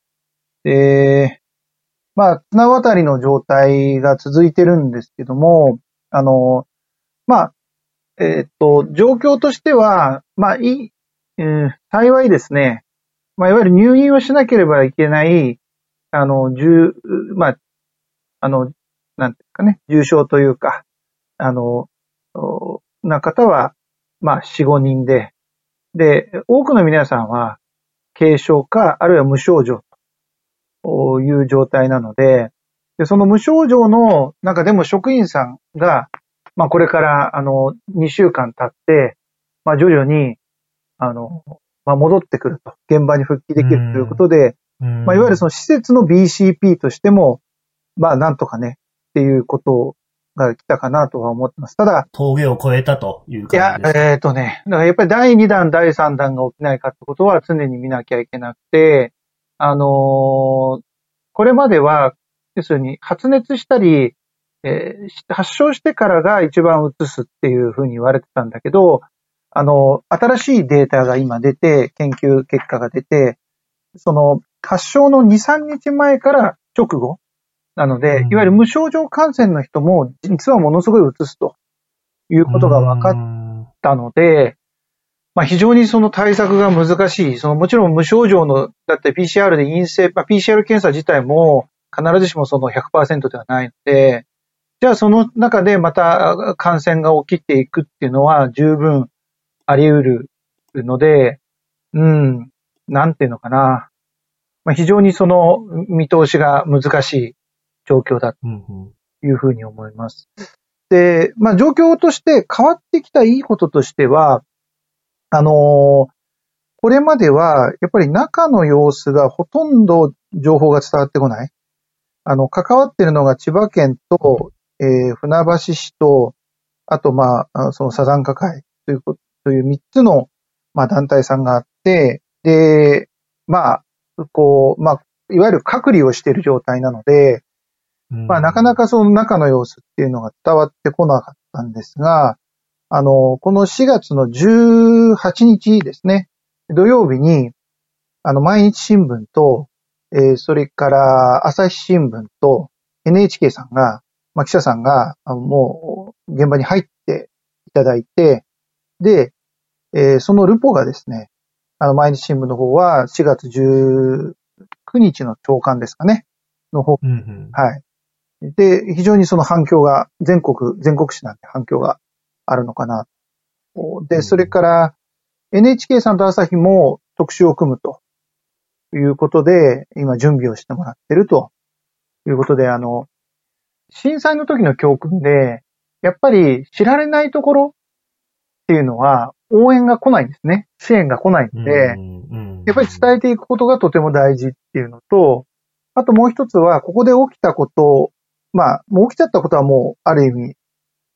[0.62, 1.40] で、
[2.14, 5.78] まあ、綱渡りの状態が続いてるんですけども、
[6.10, 6.66] あの
[7.26, 7.54] まあ、
[8.18, 10.92] えーっと、状況としては、まあ、いい、
[11.38, 12.85] えー幸いですね。
[13.36, 15.58] まあ、いわゆる入院をしなければいけない、
[16.10, 16.94] あの、重、
[17.34, 17.58] まあ、
[18.40, 18.72] あの、
[19.16, 20.84] なんていうかね、重症というか、
[21.38, 21.88] あの、
[23.02, 23.74] な方は、
[24.20, 25.32] まあ、4、5人で、
[25.94, 27.58] で、多くの皆さんは、
[28.14, 29.82] 軽症か、あるいは無症状
[30.82, 32.50] という状態なので、
[32.98, 36.08] で、その無症状の中でも職員さんが、
[36.54, 39.16] まあ、これから、あの、2週間経って、
[39.64, 40.38] まあ、徐々に、
[40.96, 41.42] あの、
[41.86, 42.74] まあ、戻ってくると。
[42.90, 47.40] 現場に復帰できるということで、まあ、いわゆるその施設の BCP としても、
[47.96, 48.78] まあ、なんとかね、
[49.10, 49.96] っていうこと
[50.36, 51.76] が来たかなとは思ってます。
[51.76, 53.98] ただ、峠を越えたといういや感じ、です。
[53.98, 59.12] えっ、とね、だからやっぱり第2弾、第3弾が起きないかってことは常に見なきゃいけなくて、
[59.58, 60.82] あのー
[61.32, 62.14] これまでは、
[62.54, 64.14] 要するに発熱したり、
[64.64, 69.02] えーし発症してからが一番うつすっていうふうに言われてたんだけど、
[69.56, 73.38] あの、新しいデータが今出て、研究結果が出て、
[73.96, 77.18] その、発症の2、3日前から直後
[77.74, 81.54] なので、うんいわゆる無症状感染の人も実はものすごいうつすと
[82.30, 83.36] いうことが分かっ
[83.76, 84.56] ったので、
[85.34, 87.36] まあ非常にその対策が難しい。
[87.36, 94.26] そのもちろん無症状の、だって PCR で陰性、まあ PCR 検査自体も必ずしもその100%ではないので、
[94.80, 99.08] じゃあその中でまた感染が起きていくっていうのは十分
[99.66, 100.30] あり得る
[100.74, 101.40] ので、
[101.92, 102.50] うん、
[102.88, 103.90] なんていうのかな。
[104.64, 107.34] まあ非常にその見通しが難しい
[107.86, 110.28] 状況だうんうんいうふうに思います。
[110.90, 114.44] で、まあ状況として変わってきたいいこととしては、
[115.30, 116.16] あのー
[116.78, 121.50] これまでは、やっぱり中の様子がほとんど情報が伝わってこない。
[122.22, 126.34] あの、関わってるのが千葉県と、えー船橋市と、
[126.86, 130.28] あと、まあ、あそのサザンカ会ということ、という三つの、
[130.74, 133.08] まあ、団体さんがあって、で、
[133.46, 133.84] まあ、
[134.32, 137.42] こう、まあ、いわゆる隔離をしている状態なので、
[138.10, 142.38] まあ、なかなかその中の様子っていうのが伝わってこなかったんですが、
[142.88, 146.28] あの、この4月の18日ですね、
[146.68, 147.50] 土曜日に、
[148.22, 149.68] あの、毎日新聞と、
[150.12, 152.70] えーそれから朝日新聞と
[153.04, 154.02] NHK さんが、
[154.34, 157.28] まあ、記者さんが、もう、現場に入って
[157.66, 158.44] いただいて、
[159.00, 159.32] で、
[159.94, 161.30] えーそのルポがですね、
[161.78, 164.34] あの、毎日新聞の方は4月19
[164.94, 166.24] 日の朝刊ですかね、
[166.72, 167.82] の方うんうんはい。
[168.42, 171.98] で、非常にその反響が、全国、全国紙なんで反響が
[172.44, 173.06] あるのかな。
[173.74, 174.94] うんで、それから、
[175.52, 178.00] NHK さんと朝日も特集を組むと
[178.94, 181.50] いうことで、今準備をしてもらってると
[182.26, 183.06] いうことで、あの、
[183.90, 185.62] 震災の時の教訓で、
[186.02, 190.66] やっぱり知られないところっていうのは応援が来ないんですね。
[190.78, 195.46] 支援が来ないんで、うんうんやっぱり伝えていくことがとても大事っていうのと、
[195.94, 198.10] あともう一つは、ここで起きたこと、
[198.52, 200.54] まあ、もう起きちゃったことはもう、ある意味、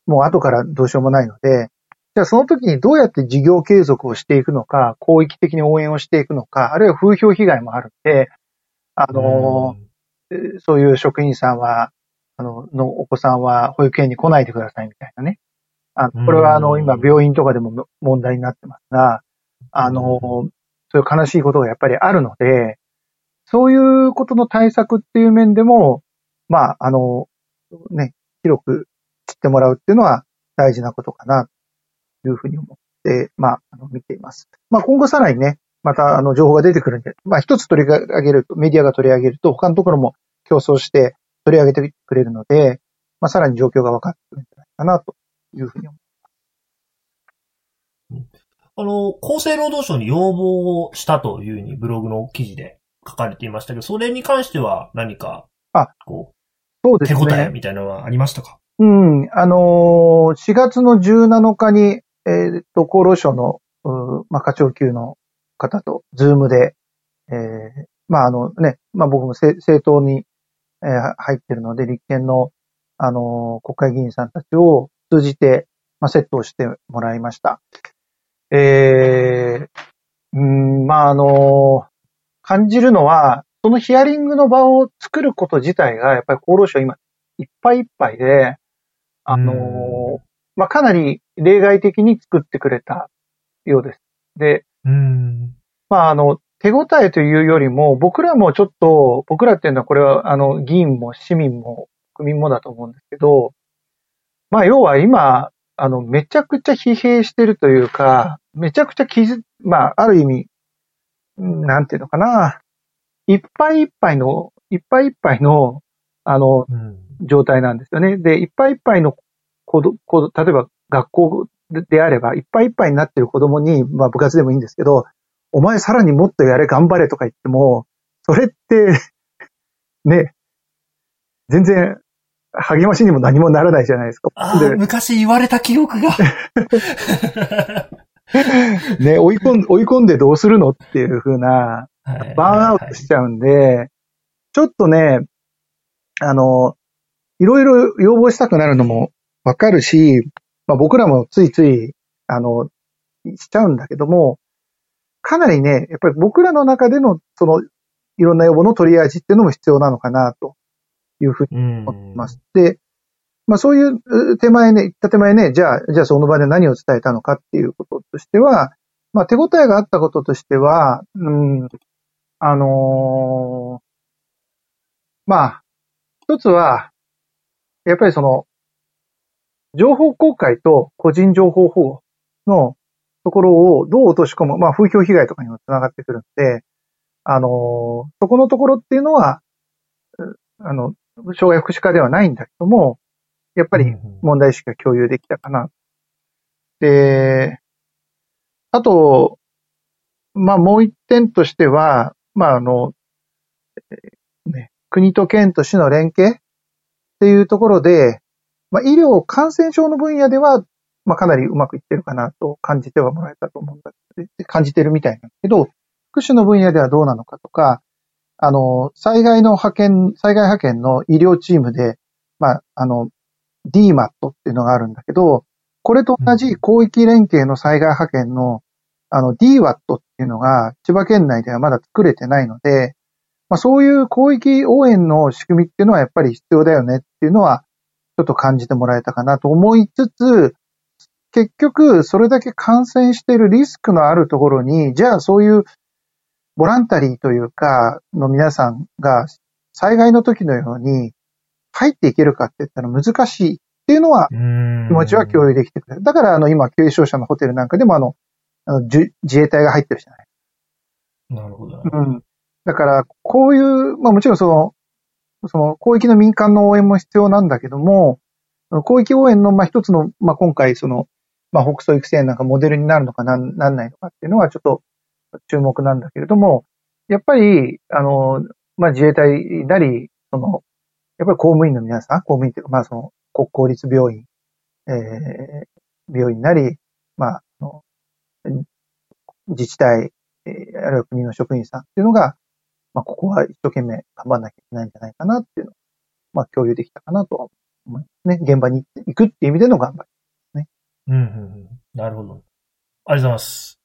[0.06, 1.68] もう後からどうしようもないので、
[2.14, 8.28] じゃあその時にどうやって事業継続をしていくのか、広域的に応援をしていくのか、あるいは風評被害もあるんで、
[8.94, 9.90] あの、えー
[10.60, 11.90] そういう職員さんは、
[12.36, 15.40] あの、のお子さんは保育園に来ないでくださいみたいなね。
[16.00, 19.20] あのこれはあの、うん今病院とかでも問題になってますが、
[19.70, 20.18] あの、
[20.90, 22.78] そういう悲しいことがやっぱりあるので、
[23.44, 26.02] そういうことの対策っていう面でも、
[26.48, 27.28] まあ、あの、
[27.90, 28.86] ね、広く
[29.26, 30.24] 知ってもらうっていうのは
[30.56, 31.48] 大事なことかな、
[32.22, 34.48] というふうに思って、まあ、あの見ています。
[34.70, 42.80] まあ、今後さらにね、また、あの、情報が出てくるんで、まあ、一つ取り上げると、メディアが取り上げると、他のところも競争して取り上げてくれるので、
[43.20, 45.14] まあ、さらに状況が分かってくるんじゃないかな、と
[45.56, 45.96] いうふうに思
[48.76, 56.32] あの、厚生労働省に要望をしたというふうにブログの記事で書かれていましたけど、それに関しては何か、あこ
[56.84, 57.50] そうう、手応えですね。
[57.52, 58.58] みたいなのはありましたか？
[58.78, 65.16] うん、あのー4月の17日に、えーっと、厚労省の、うーまあ、課長級の
[65.58, 66.74] 方と、ズームで、
[67.30, 67.36] えー
[68.08, 70.24] まあ、あのね、まあ、僕もせ政党に、
[70.82, 72.50] えー入ってるので、立憲の、
[72.96, 75.66] あのー国会議員さんたちを通じて、
[76.00, 77.60] まあ、セットをしてもらいました。
[78.50, 79.68] えー、
[80.32, 81.90] うん、まあ、あのー
[82.42, 86.96] 感じるのは、そのヒアリングの場を作ること自体が、やっぱり厚労省今、
[87.38, 88.56] いっぱいいっぱいで、
[89.22, 90.18] あの
[90.56, 93.08] まあ、かなり例外的に作ってくれた
[93.64, 94.00] ようです。
[94.36, 95.54] で、うん。
[95.88, 103.52] まあ、あの、手応えというよりも、僕らもちょっと、僕らっていうのはこれは、あの、議員も市民も国民もだと思うんですけど、
[104.50, 110.46] まあ、要は今、あの、めちゃくちゃ疲弊してるというか、めちゃくちゃ傷、まあ、ある意味、
[111.38, 112.60] うんなんていうのかな、
[113.26, 115.82] いっぱいいっぱいの、いっぱいいっぱいの、
[116.24, 117.10] あの、うん。
[117.26, 118.16] 状態なんですよね。
[118.16, 119.16] で、いっぱいいっぱいの
[119.64, 125.04] 子ど、子ど例えば学校でであれば、いっぱいいっぱいになってる子供に、まあ部活でもいいんですけど、
[125.52, 127.86] お前さらにもっとやれ、頑張れとか言っても、
[128.22, 128.98] それって、
[130.04, 130.32] ね、
[131.48, 132.00] 全然
[132.52, 134.30] 励ましにも何もならないじゃないですか。
[134.76, 136.10] 昔言われた記憶が。
[139.00, 141.88] ね、追い込ん、追い込んでどうするのっていう風な、
[142.36, 143.88] バーンアウトしちゃうんで、
[144.52, 145.20] ちょっとね、
[146.20, 146.76] あの、
[147.38, 149.10] いろいろ要望したくなるのも
[149.44, 150.22] わかるし、
[150.66, 151.94] まあ、僕らもついつい、
[152.26, 152.68] あの、
[153.36, 154.38] しちゃうんだけども、
[155.22, 160.54] かなりね、やっぱり僕らの中での、その、いろんな要望の取り味っていうのも必要なのかな、と
[161.20, 161.78] いうふうにうん。
[161.88, 162.40] 思ってます。
[162.54, 162.78] で、
[163.46, 168.72] まあそういうう手前ね、言った手前ね、じゃあ、じゃあその場で何を伝えたのかっていうこととしては、
[169.12, 171.68] まあ手応えがあったこととしては、うん、
[172.38, 173.90] あのー
[175.26, 175.62] まあ、
[176.22, 176.90] 一つは、
[177.84, 178.46] やっぱりその、
[179.74, 182.02] 情報公開と個人情報保護
[182.46, 182.76] の
[183.22, 186.62] ところをどう落とし込む、まあ風評被害とかにもつながってくるんで、
[187.24, 187.50] あのー
[188.20, 189.40] そこのところっていうのは、
[190.18, 190.94] うあの、
[191.34, 192.98] 障害福祉課ではないんだけども、
[193.54, 195.70] やっぱり問題意識が共有できたかな。
[196.80, 197.58] で、
[198.70, 199.38] あと、
[200.34, 202.92] まあもう一点としては、まああの、
[204.88, 206.40] 国と県と市の連携っ
[207.20, 208.20] ていうところで、
[208.70, 210.64] まあ医療感染症の分野では、
[211.04, 213.92] まあかなりうまくいってるかなと感じてはもらえたと思うんだ
[214.46, 215.68] 感じてるみたいなんだけど、
[216.12, 217.82] 福祉の分野ではどうなのかとか、
[218.42, 221.98] あの、災害の派遣、災害派遣の医療チームで、
[222.38, 223.10] まあ、あの、
[223.70, 225.44] DMAT っていうのがあるんだけど、
[225.82, 228.62] これと同じ広域連携の災害派遣の、
[229.10, 232.94] あの、DWAT っていうのが千葉県内ではまだ作れてないので、
[233.50, 237.64] まあ、そういう広域応援の仕組みっていうのはやっぱり必要だよねっていうのは、
[238.16, 240.54] ちょっと感じてもらえたかなと思いつつ、
[241.32, 245.64] 結局、それだけ感染しているリスクのあるところに、じゃあそういう
[246.56, 249.26] ボランタリーというか、の皆さんが
[249.72, 251.12] 災害の時のように
[251.72, 254.34] 入っていけるかって言ったら難しいっていうのは気
[254.88, 256.02] 気持ちは共有できてくれる。
[256.02, 258.14] だからあの今、軽症者のホテルなんかでもあの、
[258.66, 260.26] あの自自衛隊が入ってるじゃない。
[261.30, 261.82] なるほど。
[261.84, 262.22] うん。
[262.64, 264.74] だから、こういう、まあもちろんその、
[265.48, 268.18] その広域の民間の応援も必要なんだけども、
[268.84, 271.08] 広域応援のまあ一つの、まあ今回その、
[271.52, 274.82] まあ北総育成なんかモデルになるのかなんなんないのかっていうのはちょっと
[275.48, 276.64] 注目なんだけれども、
[277.08, 278.44] やっぱり、あの、
[278.76, 280.62] まあ自衛隊なり、その、
[281.18, 284.24] やっぱり公務員の皆さん、公務員っていうか、まあその、国公立病院、
[284.88, 286.76] えー、病院なり、
[287.16, 288.64] まあ、あの
[289.48, 290.12] 自治体、
[290.46, 292.34] えーあるいは国の職員さんっていうのが、
[292.94, 295.74] まあ、ここは一生懸命頑張んなきゃいけないんじゃないかなっていうのを、
[296.32, 297.46] まあ、共有できたかなとは
[297.86, 298.38] 思いますね。
[298.42, 300.08] 現場に行くっていう意味での頑張り。
[301.08, 301.24] うん、うん、う
[301.58, 301.68] ん。
[301.94, 302.28] なるほど。
[302.30, 302.42] ありがと
[303.04, 303.79] うございます。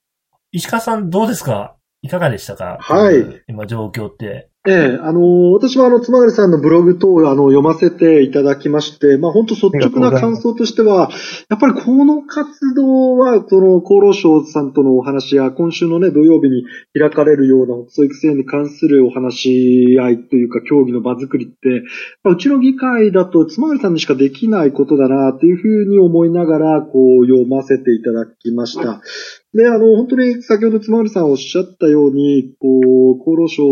[0.56, 1.76] 石川さんどうですか？
[2.02, 2.78] いかがでしたか？
[2.80, 3.44] はい。
[3.48, 4.50] 今状況って。
[4.68, 11.12] ええ、あの、私もあの、つまがりさんのブログ等をあの、読ませていただきまして、まあ本当率直な感想としては、
[11.50, 16.66] やっぱりこの活動は、その厚労省さんとのお話や、今週のね、土曜日に
[17.00, 21.84] 開かれるような北総育成に関するお話し合いというか、協議の場作りって、
[22.24, 29.02] まあうちの議会だとつまがりさんにしかできないことだな、っていうふうに思いながら、こう、読ませていただきました。
[29.56, 32.68] で、あの、本当に先ほどつまりさんおっしゃったように、こ
[33.18, 33.64] う、厚労省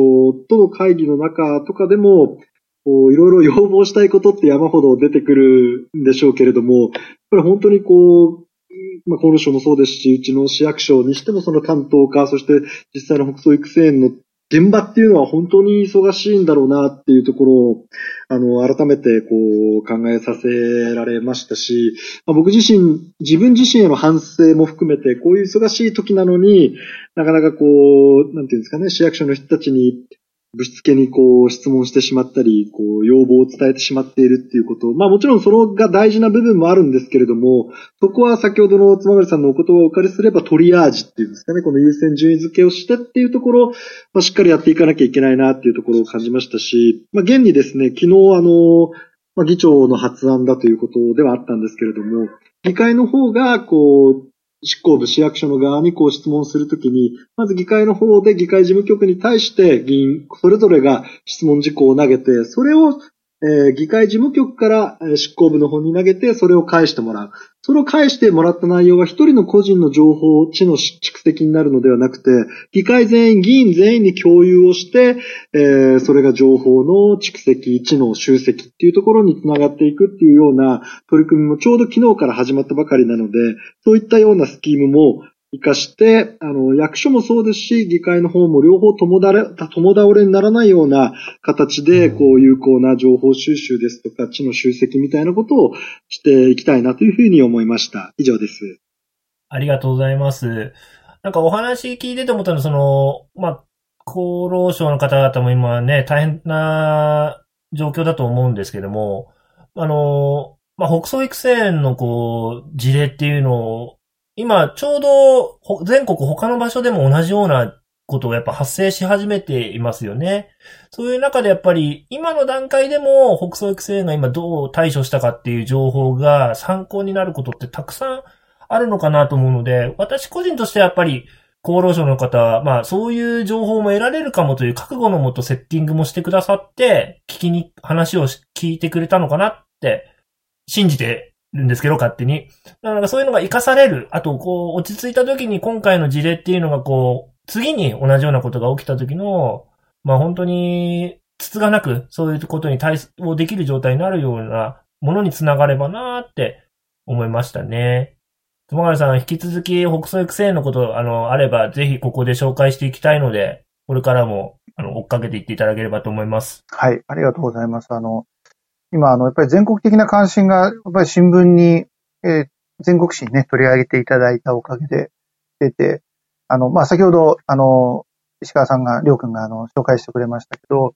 [0.47, 2.37] との会会議の中とかでも、
[2.85, 6.91] こう、いろいろ要望したいことって山ほど出てくるんでしょうけれども、
[7.29, 8.47] これ本当にこう、
[9.05, 12.53] まあ、厚労省もそうですし、うちの市役所にしてもその担当課、そして
[12.93, 14.11] 実際の北総育成園の
[14.49, 17.85] 現場っていうのは本当に忙しいんだろうなっていうところを、
[18.27, 19.35] あの、改めてこ
[19.81, 26.75] う考えさせられましたし、まあ、僕自身、自分自身への反省も含めて、こういう忙しい時なのに、
[27.15, 27.65] なかなかこ
[28.31, 29.95] う、なんていうんですかね、市役所の人たちに、
[30.55, 34.93] ぶしつけにこう質問してしまったり、こう要望を伝えてしまっているっていうこと。
[34.93, 43.71] まあもちろんそれが大事な部分もあるんですけれども、そこは先ほどのつまがりさんのお言葉をお借りすればトリアージっていうんですかね、この優先順位付けをしてっていうところ、
[44.13, 48.09] まあ、しっかりやっていかなきゃいけないなっていうところを感じましたし、まあ現にですね、昨日あ
[48.41, 48.91] の、
[49.35, 52.27] まあ議長の発案だということではあったんですけれども、
[52.63, 54.32] 議会の方がこう、
[54.65, 62.99] 執行部、市役所の側にこう質問するときに、まず議会の方で議会事務局に対して議員、それぞれが質問事項を投げて、それを、
[63.43, 67.31] えー議会事務局から執行部の方に投げて、それを返してもらう。
[67.61, 72.29] それを返してもらった内容は一人の個人の情報、知の蓄積になるのではなくて、
[72.71, 75.17] 議会全員、議員全員に共有をして、
[75.53, 83.37] えーそれが情報の蓄積、知の集積っていうところにつながっていくっていうような取り組みもちょうど昨日から始まったばかりなので、
[83.83, 85.23] そういったようなスキームも
[85.53, 89.43] 活かして、あの、役所もそうですし、議会の方も両方共倒れ、
[89.73, 95.73] 共倒れにならないような形で、うんこう、有効な情報収集ですとか、知の集積みたいなことを
[96.09, 98.13] していきたいなというふうに思いました。
[98.17, 98.79] 以上です。
[99.49, 100.73] ありがとうございます。
[101.21, 103.63] なんかお話聞いてて思ったのは、その、まあ、
[104.05, 104.17] 厚
[104.49, 107.43] 労省の方々も今ね、大変な
[107.73, 109.31] 状況だと思うんですけども、
[109.75, 113.97] あの、まあ、北総育成園のこう、事例っていうのを、
[114.35, 120.49] 今ちょうど全国他の場所でも同じようなことがやっぱ発生し始めていますよね。
[120.91, 128.23] そういう中でやっぱり今の段階でも北総育成が今どう対処したかっていう情報が参考になることってたくさん
[128.67, 131.25] あるのかなと思うので、私個人としてやっぱり
[131.63, 140.05] 厚労省の方は、まあそういう情報も得られるかもという覚悟のもとセッティングもしてくださって、聞きに、話を聞いてくれたのかなって
[140.67, 142.49] 信じてるんですけど、勝手に。
[142.81, 144.07] だからそういうのが活かされる。
[144.11, 149.67] あと、こう、落ち着いた時に今回の事例っていうのがこう、次に同じようなことが起きた時の、
[150.03, 156.63] まあ本当に、つつがなく、そういうことに対応できる状態になるようなものにつながればなーって
[157.05, 158.15] 思いましたね。
[158.69, 166.63] 友原さん、引き続き北総育成のこと、あの、あれば、ぜひここで紹介していきたいので、これからも、あの、追っかけていっていただければと思います。
[166.71, 167.91] はい、ありがとうございます。
[167.91, 168.25] あの、
[168.93, 171.85] 今、あの、やっぱり全国的な関心が、やっぱり新聞に、
[172.23, 172.47] えー
[172.79, 175.11] 全国紙にね、取り上げていただいたおかげで
[175.59, 176.01] 出て、
[176.47, 178.05] あの、まあ、先ほど、あの、
[178.41, 180.93] 石川さんが、りょうくんが、あの、紹介してくれましたけど、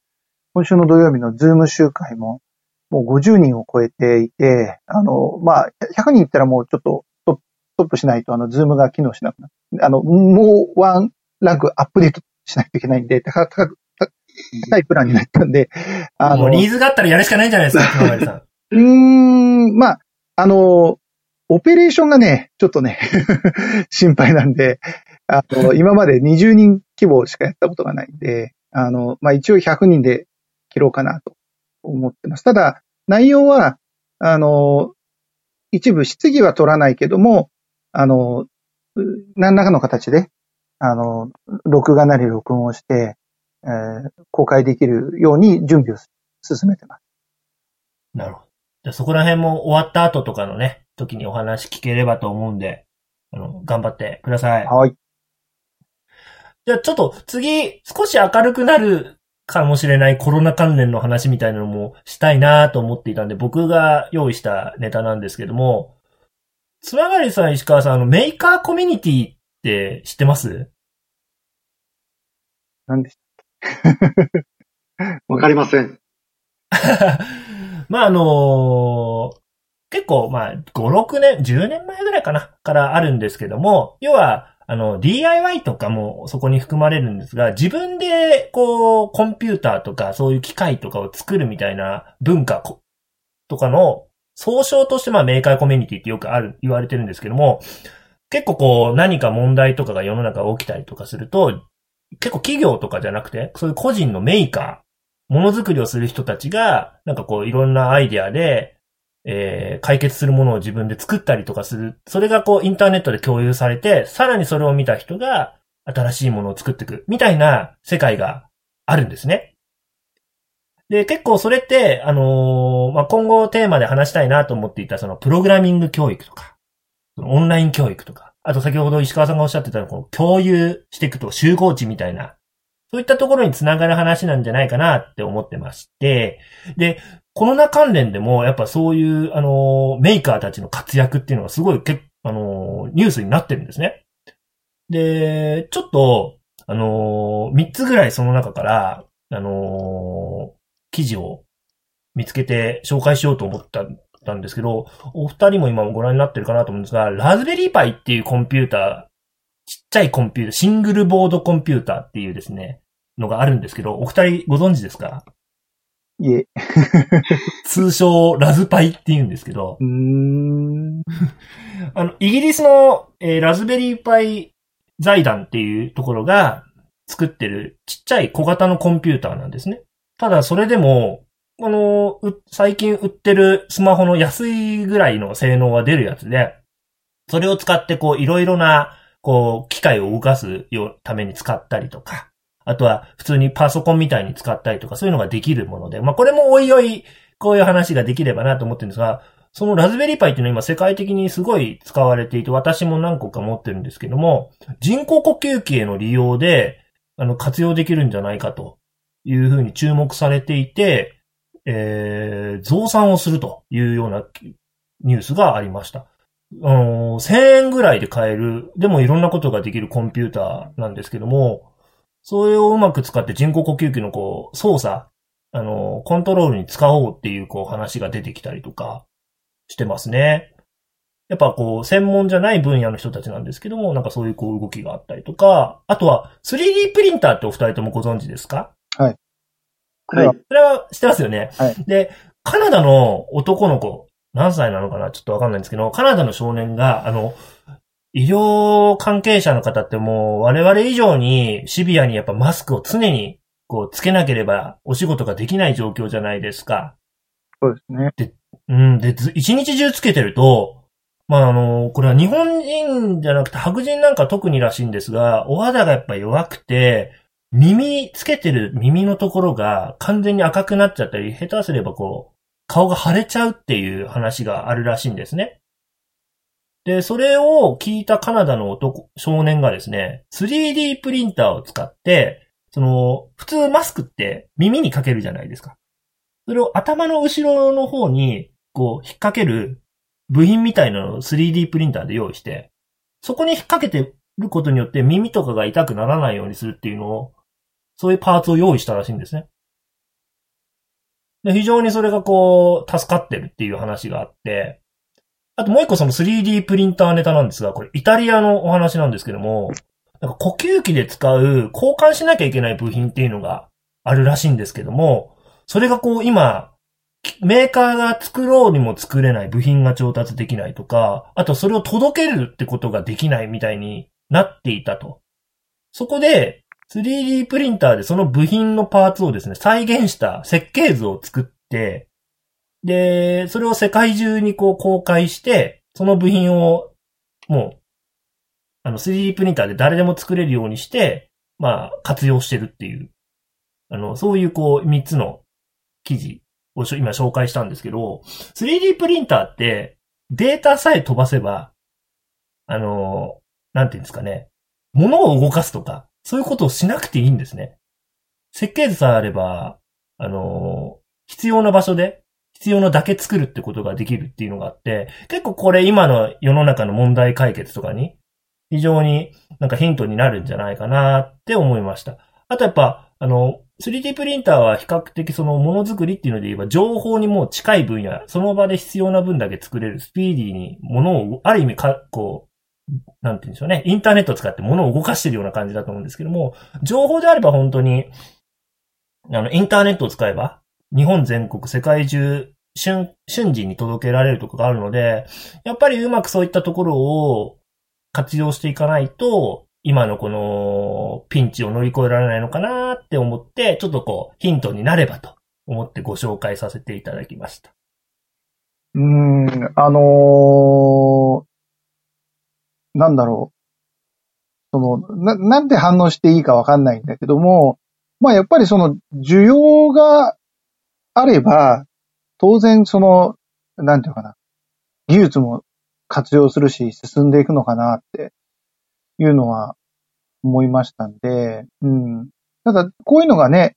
[0.54, 2.42] 今週の土曜日のズーム集会も、
[2.90, 9.86] もう50人を超えていて、あの、まあ、100人いったらもうちょっとストップしないと、あの、ズームが機能しなくなる。
[9.86, 13.78] あの、もうワンランクアップデートしないといけないんで、高高く
[14.70, 15.70] 高いプランになったんで、
[16.18, 18.42] あの、もうニーズがあったらやるしかないんじゃないですか、 友原さん。
[18.72, 18.82] うー
[19.74, 20.00] ん、まあ、
[20.36, 21.00] あの、
[21.50, 23.00] オペレーションがね、ちょっとね、
[23.90, 24.80] 心配なんで、
[25.28, 30.28] あの、 今まで20人規模しかやったことがないんで、あの、まあ一応100人で
[30.70, 31.34] 切ろうかなと
[31.84, 32.44] 思ってます。
[32.44, 33.78] ただ、内容は、
[34.20, 34.94] あの、
[35.72, 37.50] 一部質疑は取らないけども、
[37.92, 38.46] あの、
[38.96, 39.02] う
[39.36, 40.30] 何らかの形で、
[40.80, 41.32] あの、
[41.66, 43.16] 録画なり録音をして、
[43.64, 45.98] えー公開できるように準備を
[46.44, 47.02] 進めてます。
[48.14, 48.46] なるほど。
[48.84, 52.86] じゃあそこら辺も終わった後とかのね、時にお話聞ければと思うんで、
[53.32, 54.66] あの、頑張ってください。
[54.66, 54.96] はい。
[56.66, 65.98] じゃあちょっと次、少し明るくなるかもしれないコロナ関連の話みたいなのもしたいなと思っていたんで、僕が用意したネタなんですけども、
[66.82, 70.70] つながりさん、石川さん、あの、メーカーコミュニティって知ってます？
[72.86, 73.18] 何でし
[75.28, 76.00] わかりません。
[77.90, 79.38] まあ、あのー
[79.90, 92.62] 結構、まあ、5、6年、10年前ぐらいかなからあるんですけども、要は、あの、DIY とかもそこに含まれるんですが、自分で、こう、コンピューターとか、そういう機械とかを作るみたいな文化
[93.48, 97.62] とかの、総称としてまあメーカーコミュニティってよくある、言われてるんですけども、
[98.30, 101.64] 結構こう、何か問題とかが世の中起きたりとかすると、
[102.20, 108.78] 結構企業とかじゃなくて、そういう個人のメーカー、ものづくりをする人たちが、なんかこう、いろんなアイデアで、
[109.26, 112.00] えー、解決するものを自分で作ったりとかする。
[112.08, 117.04] それがこうインターネットで共有されて、さらにそれを見た人が新しいものを作っていく。
[117.10, 118.48] みたいな世界が
[118.86, 119.54] あるんですね。
[120.90, 126.56] で、結構それって、あのー、まあ、今後テーマで話したいなと思っていたそのプログラミング教育とか、
[127.18, 132.36] オンライン教育とか、あと先ほど石川さんがおっしゃってたこの共有していくと集合値みたいな、
[132.90, 136.40] そういったところにつながる話なんじゃないかなって思ってまして、
[136.78, 137.02] で、
[137.34, 144.06] コロナ関連でも、やっぱそういう、あの、メーカーたちの活躍っていうのがすごい、けあの、ニュースになってるんですね。
[144.90, 146.38] で、ちょっと、
[146.68, 150.54] あの、3つぐらいその中から、あの、
[150.92, 151.44] 記事を
[152.16, 153.86] 見つけて紹介しようと思った
[154.28, 159.04] たんですけど、お二人も今もご覧になってるかなと思うんですが、ラズベリーパイっていうコンピューター、
[159.66, 162.82] ちっちゃいコンピューター、シングルボードコンピューターっていうですね、
[163.18, 165.24] のがあるんですけど、お二人ご存知ですか？
[166.20, 166.46] いえ。
[167.66, 169.78] 通称、ラズパイって言うんですけど。
[171.94, 174.54] あの、イギリスの、えー、ラズベリーパイ
[175.00, 176.64] 財団っていうところが
[177.08, 179.82] 作ってるちっちゃい小型のコンピューターなんですね。
[180.18, 181.22] ただそれでも、
[181.62, 182.20] あの、
[182.52, 186.56] 最近売ってるスマホの安いぐらいの性能が出るやつで、
[187.30, 190.68] それを使ってこういろいろな、こう、機械を動かす
[191.04, 192.30] ために使ったりとか、
[192.64, 197.06] あとは普通にパソコンみたいに使ったりとかそういうのができるもので、まあこれもおいおい
[197.40, 199.22] こういう話ができればなと思ってるんですが、
[199.54, 204.52] そのラズベリーパイっていうのは今世界的にすごい使われていて、私も何個か持ってるんですけども、
[204.82, 206.80] 人工呼吸器への利用で、
[207.18, 208.78] あの、活用できるんじゃないかと
[209.24, 211.17] いうふうに注目されていて、
[211.70, 214.26] えー、増産をするというような
[215.04, 216.08] ニュースがありました。
[216.64, 221.74] あの、1000円ぐらいで買える、でもいろんなことができるコンピューターなんですけども、
[222.24, 225.08] それをうまく使って人工呼吸器のこう、操作、
[225.52, 229.06] あの、コントロールに使おうっていうこう話が出てきたりとか
[229.68, 230.54] してますね。
[231.28, 238.72] やっぱこう、専門じゃない分野の人たちなんですけども、なんかそういうこう動きがあったりとか、あとは 3D プリンターってお二人ともご存知ですか？
[238.98, 239.16] はい。
[240.08, 240.38] はい。
[240.48, 241.52] それは知ってますよね。
[241.58, 242.12] はいで、
[242.44, 245.12] カナダの男の子、何歳なのかな？
[245.12, 247.34] ちょっとわかんないんですけど、カナダの少年が、あの、
[248.14, 256.96] 医療関係者の方ってもう我々以上にシビアにやっぱマスクを常にこうつけなければお仕事ができない状況じゃないですか。
[257.62, 258.34] そうですね。
[258.70, 259.00] うん。
[259.00, 260.86] で、ず一日中つけてると、
[261.28, 267.12] まあ、あの、これは日本人じゃなくて白人なんか特にらしいんですが、お肌がやっぱ弱くて、
[267.52, 272.38] 耳つけてる耳のところが完全に赤くなっちゃったり、下手すればこう、
[272.68, 275.62] 顔が腫れちゃうっていう話があるらしいんですね。
[276.84, 285.78] で、それを聞いたカナダの男、少年がですね、3D プリンターを使って、その、普通マスクって耳にかけるじゃないですか。
[286.48, 289.82] それを頭の後ろの方に、こう、引っ掛ける
[290.30, 292.72] 部品みたいなのを 3D プリンターで用意して、
[293.22, 297.34] そこに引っ掛けてることによって耳とかが痛くならないようにするっていうのを、
[297.98, 299.48] そういうパーツを用意したらしいんですね。
[301.44, 304.82] で非常にそれがこう、助かってるっていう話があって、
[305.56, 309.72] あともう一個その 3D プリンターネタなんですが、これイタリアのお話なんですけども、
[310.20, 313.70] なんか呼吸器で使う交換しなきゃいけない部品っていうのが
[314.04, 315.36] あるらしいんですけども、
[315.66, 316.72] それがこう今、
[317.42, 325.22] メーカーが作ろうにも作れない部品が調達できないとか、あとそれを届けるってことができないみたいになっていたと。
[325.92, 332.08] そこで 3D プリンターでその部品のパーツをですね、再現した設計図を作って、
[332.84, 336.92] で、それを世界中にこう公開して、その部品を
[337.48, 337.80] もう、
[338.84, 343.10] あの 3D プリンターで誰でも作れるようにして、まあ活用してるっていう、
[343.90, 345.42] あの、そういうこう3つの
[346.04, 346.42] 記事
[346.76, 348.22] を今紹介したんですけど、
[348.56, 349.98] 3D プリンターって
[350.30, 351.74] データさえ飛ばせば、
[352.66, 353.40] あの、
[353.74, 354.50] なんていうんですかね、
[354.94, 357.78] 物を動かすとか、そういうことをしなくていいんですね。
[358.52, 359.78] 設計図さえあれば、
[360.18, 360.98] あの、
[361.28, 368.18] 必要な場所で、必要なだけ作るってことができるっていうのがあって、結構これ今の世の中の問題解決とかに、
[368.70, 372.18] 非常になんかヒントになるんじゃないかなって思いました。
[372.48, 382.47] あとやっぱ、あの、3D プリンターは比較的そのものづくりっていうので言えば情報にもう近い分野、その場で必要な分だけ作れるスピーディーにものを、ある意味か、こう、
[383.22, 383.84] なんて言うんでしょうね。
[383.86, 388.06] インターネットを使ってものを動かしてるような感じだと思うんですけども、情報であれば本当に、
[389.32, 390.62] あの、インターネットを使えば、
[390.96, 395.26] 日本全国、世界中、瞬、瞬時に届けられるとこがあるので、
[395.66, 397.58] やっぱりうまくそういったところを
[398.14, 405.36] 活用していかないと、今のこのピンチを乗り越えられないのかなって思って、ちょっとこうヒントになればと
[405.66, 407.72] 思ってご紹介させていただきました。
[408.96, 411.47] うーん、あのー、
[412.98, 413.58] なんだろう。
[414.74, 417.80] その、な、なんで反応していいかわかんないんだけども、
[418.20, 420.36] まあやっぱりその需要が
[421.14, 421.86] あれば、
[422.40, 423.36] 当然その、
[423.78, 424.36] なんていうかな、
[425.08, 425.64] 技術も
[426.08, 428.34] 活用するし進んでいくのかなって
[429.20, 429.76] いうのは
[430.44, 432.30] 思いましたんで、うん。
[432.64, 433.76] ただ、こういうのがね、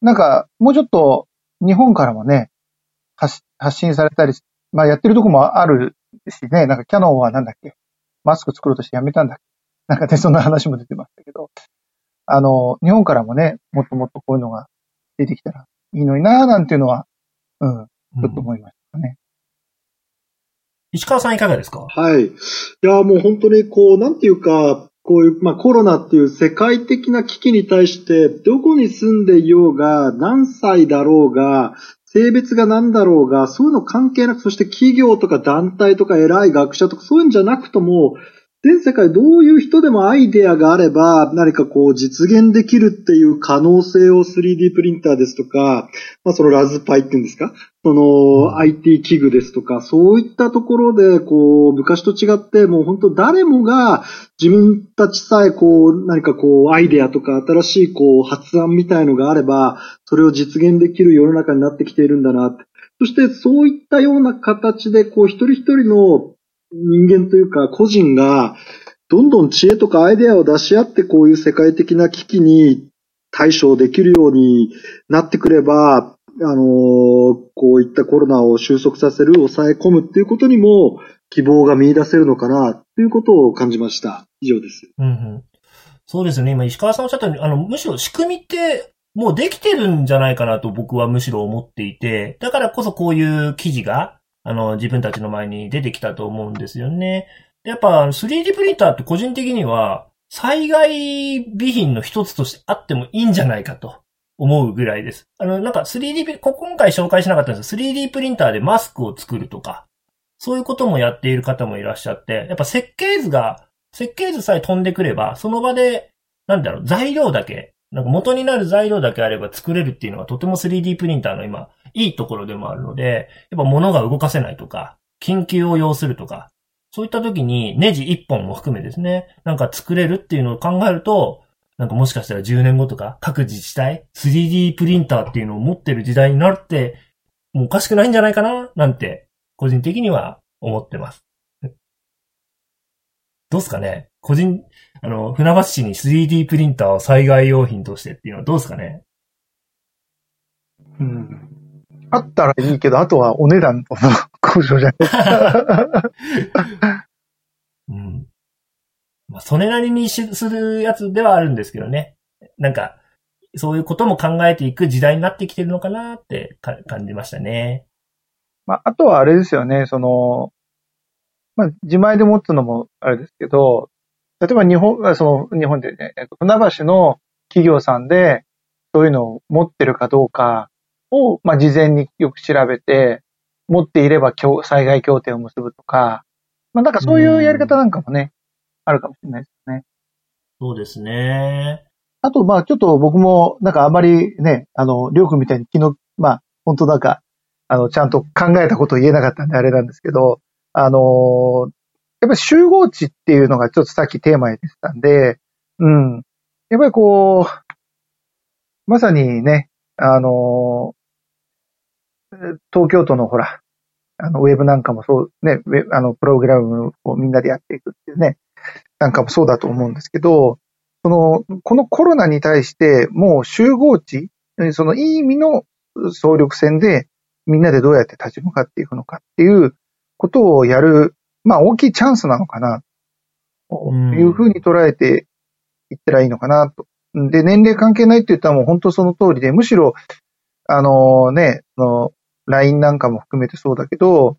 [0.00, 1.28] なんか、もうちょっと
[1.64, 2.50] 日本からもね、
[3.16, 4.32] 発信されたり、
[4.72, 5.94] まあやってるとこもある
[6.28, 7.74] しね、なんかキャノンはなんだっけ、
[8.24, 9.42] マスク作ろうとしてやめたんだっけ？
[9.88, 11.50] なんかね、そんな話も出てましたけど、
[12.26, 14.68] あの、日本からもね、もっともっとこういうのが
[15.18, 17.06] 出てきたらいいのになぁなんていうのは、
[17.60, 17.86] うん、
[18.22, 19.16] ちょっと思いましたね。
[20.92, 21.86] 石川さんいかがですか？
[21.88, 22.26] はい。
[22.26, 22.30] い
[22.82, 31.74] や、もう本当にこう、なんていうか、こういう、まあコロナっていう世界的な危機に対して、どこに住んでいようが、何歳だろうが、
[32.14, 38.16] 性別が何だろうが、そういうの関係なく、そして企業とか団体とか偉い学者とかそういうんじゃなくとも、
[38.64, 45.88] 全世界どういう人でもアイデアがあれば何かこう実現できるっていう可能性を 3D プリンターですとか、
[46.22, 47.52] まあそのラズパイっていうんですか？
[47.84, 54.04] その IT 器具ですとか、そういったところでこう昔と違ってもう本当誰もが
[54.40, 62.62] 自分たちさえこう何かこうアイデアとか新しいこう発案みたいのがあれば、それを実現できる世の中になってきているんだなって。
[63.00, 66.36] そしてそういったような形でこう一人一人の
[66.72, 68.56] 人間というか個人が
[69.08, 72.88] どんどん知恵とかアイデアを出し合ってこういう世界的な危機に
[73.30, 74.72] 対処できるように
[75.08, 84.26] なってくれば、あのこういったコロナを収束させる、抑え込むっていうことにも希望が見出せるのかなということを感じました。
[84.40, 84.90] 以上です。
[84.96, 85.44] うんうん、
[86.06, 86.52] そうですね。
[86.52, 97.28] 今、石川さんおっしゃったように、あの、むしろ仕組みってもうできてるんじゃないかなと僕はむしろ思っていて、だからこそこういう記事があの、自分たちの前に出てきたと思うんですよね。
[97.64, 104.02] やっぱ 3D プリンターって個人的には災害備品の一つとしてあってもいいんじゃないかと
[104.38, 105.28] 思うぐらいです。
[105.38, 109.86] あの、なんか 3D、今回紹介しなかったんです 3D プリンターでマスクを作るとか、
[110.38, 116.10] そういうこともやっている方もいらっしゃって、やっぱ設計図が、設計図さえ飛んでくれば、その場で、
[116.48, 126.48] なんだろう、材料だけ、なんか元になる材料だけあれば作れるっていうのはとても 3D プリンターの今、いいところでもあるので、やっぱ物が動かせないとか、緊急を要するとか、
[126.90, 131.42] そういった時にネジ一本も含めですね、なんか作れるっていうのを考えると、
[131.76, 136.96] なんかもしかしたら10年後とか各自治体 3D プリンターっていうのを持ってる時代になるって、
[137.52, 141.24] もうおかしくないんじゃないかななんて、個人的には思ってます。
[143.50, 144.08] どうすかね？
[144.22, 144.62] 個人、
[145.02, 149.02] あの、船橋市に 3D プリンターを災害用品としてっていうのはどうすかね？
[151.00, 151.50] うん。
[152.10, 153.84] あったらいいけど、あとはお値段の
[154.42, 156.12] 交渉じゃない。
[157.88, 158.26] うん。
[159.28, 162.16] まあ、それなりにするやつではあるんですけどね。
[162.58, 162.96] なんか、
[163.56, 167.86] そういうことも考えていく時代になってきてるのかなって感じましたね。
[168.66, 170.52] まあ、あとはあれですよね、その、
[171.56, 173.90] まあ、自前で持つのもあれですけど、
[174.42, 178.44] 例えば日本、その、日本でね、船橋の企業さんで、
[178.92, 180.68] そういうのを持ってるかどうか、
[181.12, 183.22] を、まあ、事前によく調べて、
[183.68, 184.32] 持っていれば
[184.64, 186.24] 災害協定を結ぶとか、
[186.72, 188.32] まあ、なんかそういうやり方なんかもね、
[188.84, 189.84] あるかもしれないですね。
[190.60, 191.84] そうですね。
[192.20, 197.22] あと、まあ、ちょっと僕も、なんかあまりね、あの、りょうくんみたいに昨日、まあ、本当なんか、
[197.68, 200.40] あの、ちゃんと考えたことを言えなかったんであれなんですけど、
[200.72, 201.70] あの
[202.22, 205.38] やっぱり集合値っていうのがちょっとさっきテーマに出てたんで、
[205.78, 206.22] うん。
[206.70, 210.94] やっぱりこう、まさにね、あの
[212.72, 213.60] 東京都のほら、
[214.18, 218.38] あの、ウェブなんかもそう、ね、ウェブあの、プログラムをみんなでやっていくっていうね、
[219.00, 220.58] なんかもそうだと思うんですけど、
[221.04, 224.28] その、このコロナに対して、もう集合値、
[224.72, 225.64] そのいい意味の
[226.12, 227.08] 総力戦で、
[227.46, 229.74] みんなでどうやって立ち向かっていくのかっていう
[230.16, 232.82] ことをやる、まあ大きいチャンスなのかな、
[233.68, 235.26] というふうに捉えて
[235.90, 239.92] いったらいいのかなとで、年齢関係ないって言ったらもう本当その通りで、むしろ、
[240.66, 242.12] あのね、その、
[242.46, 244.38] LINE なんかも含めてそうだけど、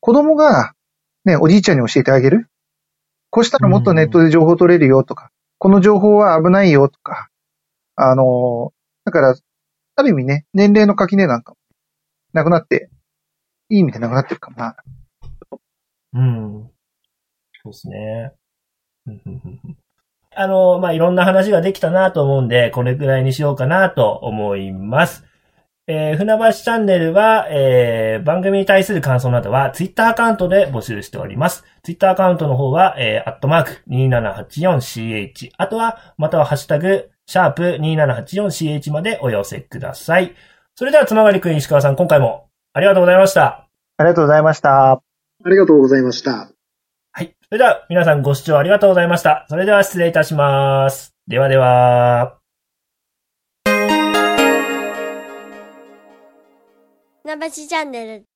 [0.00, 0.74] 子供が、
[1.24, 2.48] ね、おじいちゃんに教えてあげる。
[3.30, 7.28] こうしたらもっとネットで情報取れるよとか、この情報は危ないよとか、
[7.96, 8.72] あの
[9.04, 9.34] だから、
[9.96, 11.58] ある意味ね、年齢の垣根なんかも
[12.32, 12.90] なくなって、
[13.68, 14.76] いい意味でなくなってるかもな。
[16.12, 16.70] うん。
[17.62, 18.32] そうですね。
[20.34, 25.24] あの、まあ、いろんな話ができたなと思うんで、これくらいにしようかなと思います。
[25.86, 31.64] えー、船橋チャンネルは、えー、番組に対する感想などは、ツイッターアカウントで募集しております。
[31.82, 40.36] ツイッターアカウントの方は、えー、アットマーク 2784CH、あとは、またはハッシュタグ、シャープ 2784CH までお寄せください。
[40.76, 43.66] それでは、つまがりくん石川さん、今回もありがとうございました。
[43.96, 45.09] ありがとうございました。
[45.42, 46.50] ありがとうございました。
[47.12, 47.34] はい。
[47.42, 49.46] それでは、皆さんご視聴ありがとうございました。
[49.48, 51.14] それでは失礼いたします。
[51.26, 52.38] ではでは。
[57.22, 58.29] 船橋チャンネル